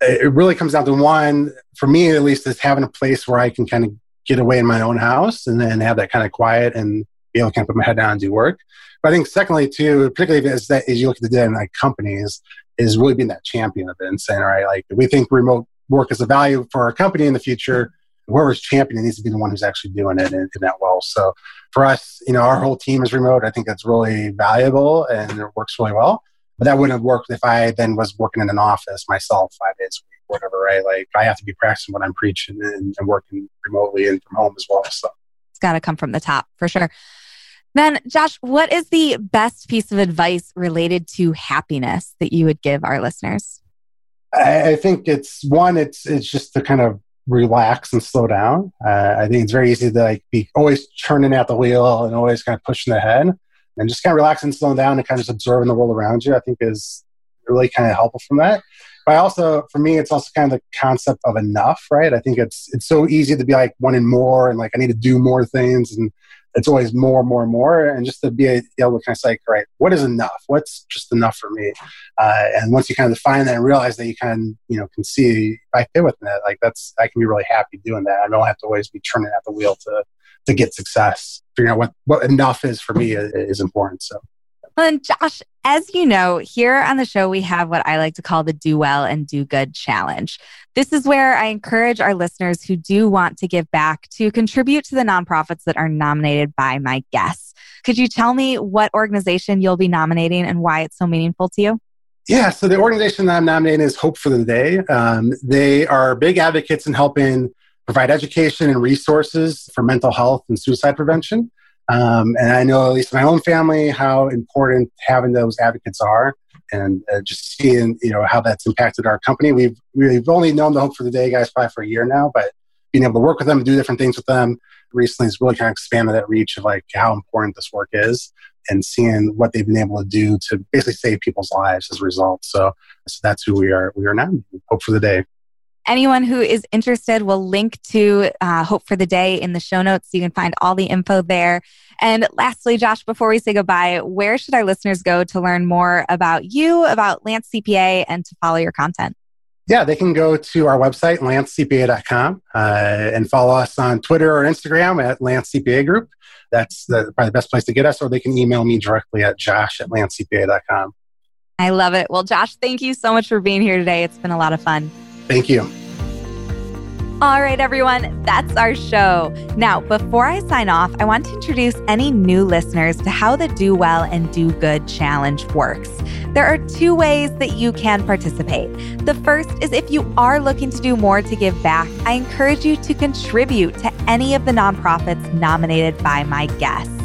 It 0.00 0.32
really 0.32 0.54
comes 0.54 0.72
down 0.72 0.86
to 0.86 0.94
one, 0.94 1.52
for 1.76 1.86
me 1.86 2.10
at 2.10 2.22
least, 2.22 2.46
is 2.46 2.58
having 2.58 2.84
a 2.84 2.88
place 2.88 3.28
where 3.28 3.38
I 3.38 3.50
can 3.50 3.66
kind 3.66 3.84
of 3.84 3.94
get 4.26 4.38
away 4.38 4.58
in 4.58 4.66
my 4.66 4.80
own 4.80 4.96
house 4.96 5.46
and 5.46 5.60
then 5.60 5.80
have 5.80 5.96
that 5.98 6.10
kind 6.10 6.24
of 6.24 6.32
quiet 6.32 6.74
and 6.74 7.04
be 7.32 7.40
able 7.40 7.50
to 7.50 7.54
kind 7.54 7.64
of 7.64 7.68
put 7.68 7.76
my 7.76 7.84
head 7.84 7.96
down 7.96 8.12
and 8.12 8.20
do 8.20 8.32
work. 8.32 8.58
But 9.02 9.10
I 9.10 9.12
think 9.12 9.26
secondly, 9.26 9.68
too, 9.68 10.10
particularly 10.10 10.48
as, 10.48 10.68
that, 10.68 10.88
as 10.88 11.00
you 11.00 11.08
look 11.08 11.18
at 11.22 11.30
the 11.30 11.44
in 11.44 11.54
like 11.54 11.72
companies, 11.72 12.40
is 12.78 12.98
really 12.98 13.14
being 13.14 13.28
that 13.28 13.44
champion 13.44 13.88
of 13.88 13.96
it 14.00 14.06
and 14.06 14.20
saying, 14.20 14.40
all 14.40 14.46
right, 14.46 14.66
like 14.66 14.86
we 14.90 15.06
think 15.06 15.28
remote 15.30 15.66
work 15.88 16.10
is 16.10 16.20
a 16.20 16.26
value 16.26 16.66
for 16.70 16.82
our 16.84 16.92
company 16.92 17.26
in 17.26 17.32
the 17.32 17.40
future. 17.40 17.92
Whoever's 18.28 18.60
championing 18.60 19.04
needs 19.04 19.16
to 19.16 19.22
be 19.22 19.30
the 19.30 19.38
one 19.38 19.50
who's 19.50 19.62
actually 19.62 19.90
doing 19.90 20.18
it 20.18 20.32
in 20.32 20.48
that 20.60 20.76
well. 20.80 21.00
So 21.02 21.34
for 21.72 21.84
us, 21.84 22.20
you 22.26 22.32
know, 22.32 22.42
our 22.42 22.60
whole 22.60 22.76
team 22.76 23.02
is 23.02 23.12
remote. 23.12 23.44
I 23.44 23.50
think 23.50 23.66
that's 23.66 23.84
really 23.84 24.30
valuable 24.30 25.04
and 25.06 25.38
it 25.38 25.48
works 25.56 25.76
really 25.78 25.92
well. 25.92 26.22
But 26.58 26.66
that 26.66 26.78
wouldn't 26.78 26.92
have 26.92 27.02
worked 27.02 27.30
if 27.30 27.42
I 27.42 27.72
then 27.72 27.96
was 27.96 28.16
working 28.18 28.42
in 28.42 28.48
an 28.48 28.58
office 28.58 29.04
myself 29.08 29.54
five 29.58 29.76
days 29.78 30.00
a 30.00 30.04
week, 30.06 30.22
whatever, 30.28 30.60
right? 30.60 30.84
Like 30.84 31.08
I 31.16 31.24
have 31.24 31.36
to 31.38 31.44
be 31.44 31.54
practicing 31.54 31.92
what 31.92 32.02
I'm 32.02 32.14
preaching 32.14 32.58
and, 32.62 32.94
and 32.96 33.08
working 33.08 33.48
remotely 33.66 34.06
and 34.06 34.22
from 34.22 34.36
home 34.36 34.54
as 34.56 34.66
well. 34.70 34.84
So 34.84 35.08
it's 35.50 35.58
got 35.58 35.72
to 35.72 35.80
come 35.80 35.96
from 35.96 36.12
the 36.12 36.20
top 36.20 36.46
for 36.56 36.68
sure. 36.68 36.90
Then, 37.74 38.00
Josh, 38.06 38.36
what 38.40 38.72
is 38.72 38.88
the 38.88 39.16
best 39.18 39.68
piece 39.68 39.92
of 39.92 39.98
advice 39.98 40.52
related 40.54 41.08
to 41.14 41.32
happiness 41.32 42.14
that 42.20 42.32
you 42.32 42.44
would 42.46 42.60
give 42.60 42.84
our 42.84 43.00
listeners? 43.00 43.60
I, 44.34 44.70
I 44.70 44.76
think 44.76 45.08
it's 45.08 45.44
one. 45.44 45.76
It's 45.76 46.06
it's 46.06 46.30
just 46.30 46.52
to 46.54 46.62
kind 46.62 46.80
of 46.80 47.00
relax 47.26 47.92
and 47.92 48.02
slow 48.02 48.26
down. 48.26 48.72
Uh, 48.84 49.16
I 49.18 49.28
think 49.28 49.44
it's 49.44 49.52
very 49.52 49.70
easy 49.70 49.90
to 49.90 50.02
like 50.02 50.24
be 50.30 50.50
always 50.54 50.86
turning 51.06 51.32
at 51.32 51.48
the 51.48 51.56
wheel 51.56 52.04
and 52.04 52.14
always 52.14 52.42
kind 52.42 52.56
of 52.56 52.62
pushing 52.64 52.92
ahead, 52.92 53.30
and 53.76 53.88
just 53.88 54.02
kind 54.02 54.12
of 54.12 54.16
relaxing 54.16 54.48
and 54.48 54.54
slowing 54.54 54.76
down 54.76 54.98
and 54.98 55.06
kind 55.06 55.18
of 55.18 55.26
just 55.26 55.34
observing 55.34 55.68
the 55.68 55.74
world 55.74 55.94
around 55.94 56.24
you. 56.24 56.34
I 56.34 56.40
think 56.40 56.58
is 56.60 57.04
really 57.48 57.68
kind 57.68 57.90
of 57.90 57.96
helpful 57.96 58.20
from 58.26 58.38
that. 58.38 58.62
But 59.04 59.16
also, 59.16 59.66
for 59.72 59.78
me, 59.78 59.98
it's 59.98 60.12
also 60.12 60.30
kind 60.34 60.52
of 60.52 60.58
the 60.60 60.78
concept 60.78 61.20
of 61.24 61.36
enough, 61.36 61.84
right? 61.90 62.12
I 62.12 62.20
think 62.20 62.38
it's 62.38 62.68
it's 62.72 62.86
so 62.86 63.08
easy 63.08 63.34
to 63.34 63.44
be 63.44 63.52
like 63.52 63.74
wanting 63.80 64.08
more 64.08 64.48
and 64.48 64.58
like 64.58 64.72
I 64.74 64.78
need 64.78 64.88
to 64.88 64.94
do 64.94 65.18
more 65.18 65.44
things 65.44 65.96
and 65.96 66.12
it's 66.54 66.68
always 66.68 66.92
more, 66.94 67.22
more, 67.22 67.46
more, 67.46 67.86
and 67.86 68.04
just 68.04 68.20
to 68.20 68.30
be 68.30 68.46
able 68.46 68.98
to 68.98 69.04
kind 69.04 69.14
of 69.14 69.18
say, 69.18 69.38
right, 69.48 69.66
what 69.78 69.92
is 69.92 70.02
enough? 70.02 70.42
What's 70.46 70.84
just 70.90 71.12
enough 71.12 71.36
for 71.36 71.50
me? 71.50 71.72
Uh, 72.18 72.44
and 72.56 72.72
once 72.72 72.90
you 72.90 72.96
kind 72.96 73.10
of 73.10 73.16
define 73.16 73.46
that 73.46 73.56
and 73.56 73.64
realize 73.64 73.96
that 73.96 74.06
you 74.06 74.14
kind 74.16 74.32
of, 74.32 74.58
you 74.68 74.78
know, 74.78 74.88
can 74.94 75.04
see 75.04 75.58
I 75.74 75.86
fit 75.94 76.04
within 76.04 76.26
that, 76.26 76.42
like 76.44 76.58
that's 76.60 76.92
I 76.98 77.08
can 77.08 77.20
be 77.20 77.26
really 77.26 77.46
happy 77.48 77.80
doing 77.84 78.04
that. 78.04 78.20
I 78.24 78.28
don't 78.28 78.46
have 78.46 78.58
to 78.58 78.66
always 78.66 78.88
be 78.88 79.00
turning 79.00 79.30
at 79.34 79.44
the 79.46 79.52
wheel 79.52 79.76
to 79.76 80.04
to 80.46 80.54
get 80.54 80.74
success. 80.74 81.42
Figuring 81.56 81.72
out 81.72 81.78
what 81.78 81.92
what 82.04 82.24
enough 82.24 82.64
is 82.64 82.80
for 82.80 82.94
me 82.94 83.12
is, 83.12 83.32
is 83.34 83.60
important. 83.60 84.02
So. 84.02 84.20
Well, 84.76 84.88
and 84.88 85.04
Josh, 85.04 85.42
as 85.64 85.92
you 85.94 86.06
know, 86.06 86.38
here 86.38 86.76
on 86.76 86.96
the 86.96 87.04
show, 87.04 87.28
we 87.28 87.42
have 87.42 87.68
what 87.68 87.86
I 87.86 87.98
like 87.98 88.14
to 88.14 88.22
call 88.22 88.42
the 88.42 88.52
Do 88.52 88.78
Well 88.78 89.04
and 89.04 89.26
Do 89.26 89.44
Good 89.44 89.74
Challenge. 89.74 90.38
This 90.74 90.92
is 90.92 91.06
where 91.06 91.36
I 91.36 91.46
encourage 91.46 92.00
our 92.00 92.14
listeners 92.14 92.62
who 92.62 92.76
do 92.76 93.08
want 93.08 93.36
to 93.38 93.48
give 93.48 93.70
back 93.70 94.08
to 94.10 94.32
contribute 94.32 94.84
to 94.86 94.94
the 94.94 95.02
nonprofits 95.02 95.64
that 95.64 95.76
are 95.76 95.88
nominated 95.88 96.56
by 96.56 96.78
my 96.78 97.04
guests. 97.12 97.52
Could 97.84 97.98
you 97.98 98.08
tell 98.08 98.32
me 98.32 98.58
what 98.58 98.92
organization 98.94 99.60
you'll 99.60 99.76
be 99.76 99.88
nominating 99.88 100.44
and 100.44 100.60
why 100.60 100.80
it's 100.80 100.96
so 100.96 101.06
meaningful 101.06 101.48
to 101.50 101.62
you? 101.62 101.78
Yeah, 102.28 102.50
so 102.50 102.68
the 102.68 102.78
organization 102.78 103.26
that 103.26 103.36
I'm 103.36 103.44
nominating 103.44 103.84
is 103.84 103.96
Hope 103.96 104.16
for 104.16 104.30
the 104.30 104.44
Day. 104.44 104.78
Um, 104.78 105.32
they 105.42 105.86
are 105.86 106.14
big 106.14 106.38
advocates 106.38 106.86
in 106.86 106.94
helping 106.94 107.52
provide 107.84 108.10
education 108.10 108.70
and 108.70 108.80
resources 108.80 109.68
for 109.74 109.82
mental 109.82 110.12
health 110.12 110.44
and 110.48 110.58
suicide 110.58 110.96
prevention. 110.96 111.50
Um, 111.88 112.36
and 112.38 112.52
I 112.52 112.64
know, 112.64 112.86
at 112.86 112.92
least 112.92 113.12
my 113.12 113.22
own 113.22 113.40
family, 113.40 113.90
how 113.90 114.28
important 114.28 114.92
having 115.00 115.32
those 115.32 115.58
advocates 115.58 116.00
are, 116.00 116.34
and 116.70 117.02
uh, 117.12 117.20
just 117.22 117.56
seeing 117.56 117.98
you 118.02 118.10
know 118.10 118.24
how 118.24 118.40
that's 118.40 118.66
impacted 118.66 119.06
our 119.06 119.18
company. 119.18 119.52
We've 119.52 119.76
we've 119.94 120.28
only 120.28 120.52
known 120.52 120.72
the 120.72 120.80
Hope 120.80 120.96
for 120.96 121.04
the 121.04 121.10
Day 121.10 121.30
guys 121.30 121.50
probably 121.50 121.70
for 121.70 121.82
a 121.82 121.86
year 121.86 122.04
now, 122.04 122.30
but 122.32 122.52
being 122.92 123.04
able 123.04 123.14
to 123.14 123.20
work 123.20 123.38
with 123.38 123.48
them 123.48 123.58
and 123.58 123.66
do 123.66 123.76
different 123.76 124.00
things 124.00 124.16
with 124.16 124.26
them 124.26 124.58
recently 124.92 125.26
has 125.26 125.40
really 125.40 125.56
kind 125.56 125.68
of 125.68 125.72
expanded 125.72 126.14
that 126.14 126.28
reach 126.28 126.56
of 126.56 126.64
like 126.64 126.84
how 126.94 127.12
important 127.12 127.56
this 127.56 127.70
work 127.72 127.88
is 127.92 128.32
and 128.68 128.84
seeing 128.84 129.32
what 129.36 129.52
they've 129.52 129.66
been 129.66 129.76
able 129.76 129.98
to 129.98 130.04
do 130.04 130.38
to 130.48 130.58
basically 130.70 130.92
save 130.92 131.20
people's 131.20 131.50
lives 131.52 131.88
as 131.90 132.00
a 132.00 132.04
result. 132.04 132.44
So, 132.44 132.72
so 133.08 133.20
that's 133.22 133.42
who 133.42 133.54
we 133.54 133.72
are. 133.72 133.92
We 133.96 134.06
are 134.06 134.14
now. 134.14 134.30
Hope 134.68 134.82
for 134.82 134.92
the 134.92 135.00
day. 135.00 135.24
Anyone 135.86 136.22
who 136.22 136.40
is 136.40 136.64
interested 136.70 137.22
will 137.22 137.48
link 137.48 137.80
to 137.90 138.30
uh, 138.40 138.62
Hope 138.64 138.86
for 138.86 138.94
the 138.94 139.06
Day 139.06 139.40
in 139.40 139.52
the 139.52 139.60
show 139.60 139.82
notes. 139.82 140.10
So 140.10 140.18
you 140.18 140.22
can 140.22 140.30
find 140.30 140.54
all 140.60 140.74
the 140.74 140.84
info 140.84 141.22
there. 141.22 141.60
And 142.00 142.26
lastly, 142.32 142.76
Josh, 142.76 143.04
before 143.04 143.28
we 143.28 143.38
say 143.38 143.52
goodbye, 143.52 144.00
where 144.02 144.38
should 144.38 144.54
our 144.54 144.64
listeners 144.64 145.02
go 145.02 145.24
to 145.24 145.40
learn 145.40 145.66
more 145.66 146.04
about 146.08 146.52
you, 146.52 146.84
about 146.86 147.24
Lance 147.24 147.48
CPA, 147.52 148.04
and 148.08 148.24
to 148.24 148.36
follow 148.40 148.56
your 148.56 148.72
content? 148.72 149.16
Yeah, 149.68 149.84
they 149.84 149.96
can 149.96 150.12
go 150.12 150.36
to 150.36 150.66
our 150.66 150.78
website, 150.78 151.18
lancecpa.com, 151.18 152.42
uh, 152.54 152.58
and 153.14 153.28
follow 153.28 153.54
us 153.54 153.78
on 153.78 154.00
Twitter 154.00 154.36
or 154.36 154.44
Instagram 154.44 155.02
at 155.02 155.20
lancecpa 155.20 155.86
Group. 155.86 156.10
That's 156.50 156.84
the, 156.86 157.12
probably 157.14 157.26
the 157.26 157.32
best 157.32 157.50
place 157.50 157.64
to 157.64 157.72
get 157.72 157.86
us, 157.86 158.02
or 158.02 158.08
they 158.08 158.20
can 158.20 158.36
email 158.36 158.64
me 158.64 158.78
directly 158.78 159.22
at 159.24 159.38
josh 159.38 159.80
at 159.80 159.88
lancecpa.com. 159.88 160.94
I 161.58 161.70
love 161.70 161.94
it. 161.94 162.08
Well, 162.10 162.24
Josh, 162.24 162.56
thank 162.56 162.82
you 162.82 162.92
so 162.92 163.12
much 163.12 163.28
for 163.28 163.40
being 163.40 163.62
here 163.62 163.78
today. 163.78 164.02
It's 164.04 164.18
been 164.18 164.32
a 164.32 164.38
lot 164.38 164.52
of 164.52 164.60
fun. 164.60 164.90
Thank 165.28 165.48
you. 165.48 165.70
All 167.22 167.40
right, 167.40 167.60
everyone, 167.60 168.20
that's 168.24 168.56
our 168.56 168.74
show. 168.74 169.32
Now, 169.56 169.80
before 169.80 170.26
I 170.26 170.40
sign 170.40 170.68
off, 170.68 170.92
I 170.98 171.04
want 171.04 171.26
to 171.26 171.34
introduce 171.34 171.76
any 171.86 172.10
new 172.10 172.42
listeners 172.44 172.96
to 172.96 173.10
how 173.10 173.36
the 173.36 173.46
Do 173.46 173.76
Well 173.76 174.02
and 174.02 174.32
Do 174.32 174.50
Good 174.50 174.88
Challenge 174.88 175.44
works. 175.54 175.88
There 176.34 176.44
are 176.44 176.58
two 176.58 176.96
ways 176.96 177.32
that 177.36 177.52
you 177.52 177.72
can 177.72 178.04
participate. 178.04 178.72
The 179.06 179.14
first 179.22 179.50
is 179.62 179.70
if 179.70 179.88
you 179.88 180.12
are 180.16 180.40
looking 180.40 180.70
to 180.70 180.80
do 180.80 180.96
more 180.96 181.22
to 181.22 181.36
give 181.36 181.62
back, 181.62 181.88
I 182.04 182.14
encourage 182.14 182.64
you 182.64 182.74
to 182.74 182.92
contribute 182.92 183.78
to 183.78 183.92
any 184.08 184.34
of 184.34 184.44
the 184.44 184.50
nonprofits 184.50 185.32
nominated 185.34 186.02
by 186.02 186.24
my 186.24 186.46
guests 186.46 187.01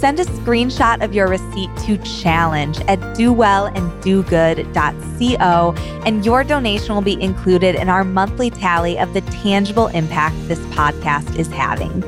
send 0.00 0.18
a 0.18 0.24
screenshot 0.24 1.04
of 1.04 1.14
your 1.14 1.28
receipt 1.28 1.68
to 1.84 1.98
challenge 1.98 2.80
at 2.88 2.98
dowellanddogood.co, 3.14 5.74
and 6.06 6.24
your 6.24 6.42
donation 6.42 6.94
will 6.94 7.02
be 7.02 7.20
included 7.20 7.74
in 7.74 7.90
our 7.90 8.02
monthly 8.02 8.48
tally 8.48 8.98
of 8.98 9.12
the 9.12 9.20
tangible 9.20 9.88
impact 9.88 10.34
this 10.48 10.58
podcast 10.68 11.38
is 11.38 11.48
having. 11.48 12.00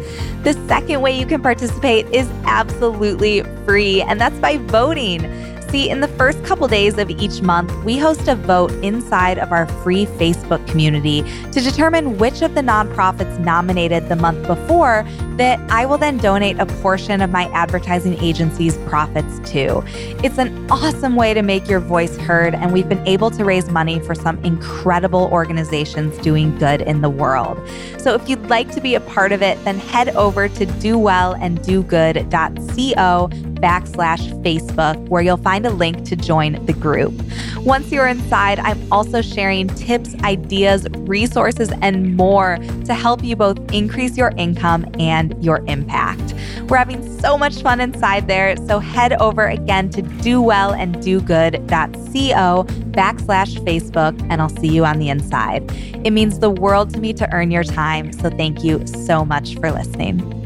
The 0.42 0.54
second 0.66 1.02
way 1.02 1.18
you 1.18 1.26
can 1.26 1.42
participate 1.42 2.06
is 2.06 2.26
absolutely 2.44 3.42
free, 3.66 4.00
and 4.00 4.18
that's 4.18 4.38
by 4.38 4.56
voting. 4.56 5.51
See, 5.72 5.88
in 5.88 6.00
the 6.00 6.08
first 6.08 6.44
couple 6.44 6.68
days 6.68 6.98
of 6.98 7.08
each 7.08 7.40
month, 7.40 7.72
we 7.82 7.96
host 7.96 8.28
a 8.28 8.34
vote 8.34 8.70
inside 8.84 9.38
of 9.38 9.52
our 9.52 9.66
free 9.82 10.04
Facebook 10.04 10.68
community 10.68 11.22
to 11.50 11.62
determine 11.62 12.18
which 12.18 12.42
of 12.42 12.54
the 12.54 12.60
nonprofits 12.60 13.38
nominated 13.38 14.10
the 14.10 14.16
month 14.16 14.46
before 14.46 15.06
that 15.38 15.58
I 15.70 15.86
will 15.86 15.96
then 15.96 16.18
donate 16.18 16.58
a 16.58 16.66
portion 16.66 17.22
of 17.22 17.30
my 17.30 17.46
advertising 17.52 18.22
agency's 18.22 18.76
profits 18.86 19.38
to. 19.52 19.82
It's 20.22 20.36
an 20.36 20.70
awesome 20.70 21.16
way 21.16 21.32
to 21.32 21.40
make 21.40 21.66
your 21.70 21.80
voice 21.80 22.18
heard, 22.18 22.54
and 22.54 22.74
we've 22.74 22.90
been 22.90 23.08
able 23.08 23.30
to 23.30 23.42
raise 23.42 23.70
money 23.70 23.98
for 23.98 24.14
some 24.14 24.36
incredible 24.44 25.30
organizations 25.32 26.18
doing 26.18 26.54
good 26.58 26.82
in 26.82 27.00
the 27.00 27.08
world. 27.08 27.58
So 27.96 28.12
if 28.12 28.28
you'd 28.28 28.50
like 28.50 28.70
to 28.72 28.82
be 28.82 28.94
a 28.94 29.00
part 29.00 29.32
of 29.32 29.40
it, 29.40 29.56
then 29.64 29.78
head 29.78 30.10
over 30.16 30.50
to 30.50 30.66
dowellanddogood.co 30.66 33.51
backslash 33.62 34.20
Facebook, 34.42 34.98
where 35.08 35.22
you'll 35.22 35.36
find 35.36 35.64
a 35.64 35.70
link 35.70 36.04
to 36.06 36.16
join 36.16 36.66
the 36.66 36.72
group. 36.72 37.14
Once 37.58 37.92
you're 37.92 38.08
inside, 38.08 38.58
I'm 38.58 38.92
also 38.92 39.22
sharing 39.22 39.68
tips, 39.68 40.16
ideas, 40.24 40.88
resources, 40.90 41.70
and 41.80 42.16
more 42.16 42.58
to 42.84 42.94
help 42.94 43.22
you 43.22 43.36
both 43.36 43.58
increase 43.72 44.18
your 44.18 44.32
income 44.36 44.84
and 44.98 45.40
your 45.42 45.62
impact. 45.68 46.34
We're 46.68 46.78
having 46.78 47.20
so 47.20 47.38
much 47.38 47.62
fun 47.62 47.80
inside 47.80 48.26
there, 48.26 48.56
so 48.66 48.80
head 48.80 49.12
over 49.14 49.46
again 49.46 49.88
to 49.90 50.02
dowellanddogood.co 50.02 52.64
backslash 52.92 53.56
Facebook, 53.64 54.20
and 54.30 54.42
I'll 54.42 54.48
see 54.48 54.68
you 54.68 54.84
on 54.84 54.98
the 54.98 55.08
inside. 55.08 55.70
It 56.04 56.10
means 56.10 56.40
the 56.40 56.50
world 56.50 56.92
to 56.94 57.00
me 57.00 57.12
to 57.14 57.32
earn 57.32 57.50
your 57.50 57.64
time, 57.64 58.12
so 58.12 58.28
thank 58.28 58.62
you 58.64 58.86
so 58.86 59.24
much 59.24 59.54
for 59.56 59.70
listening. 59.70 60.41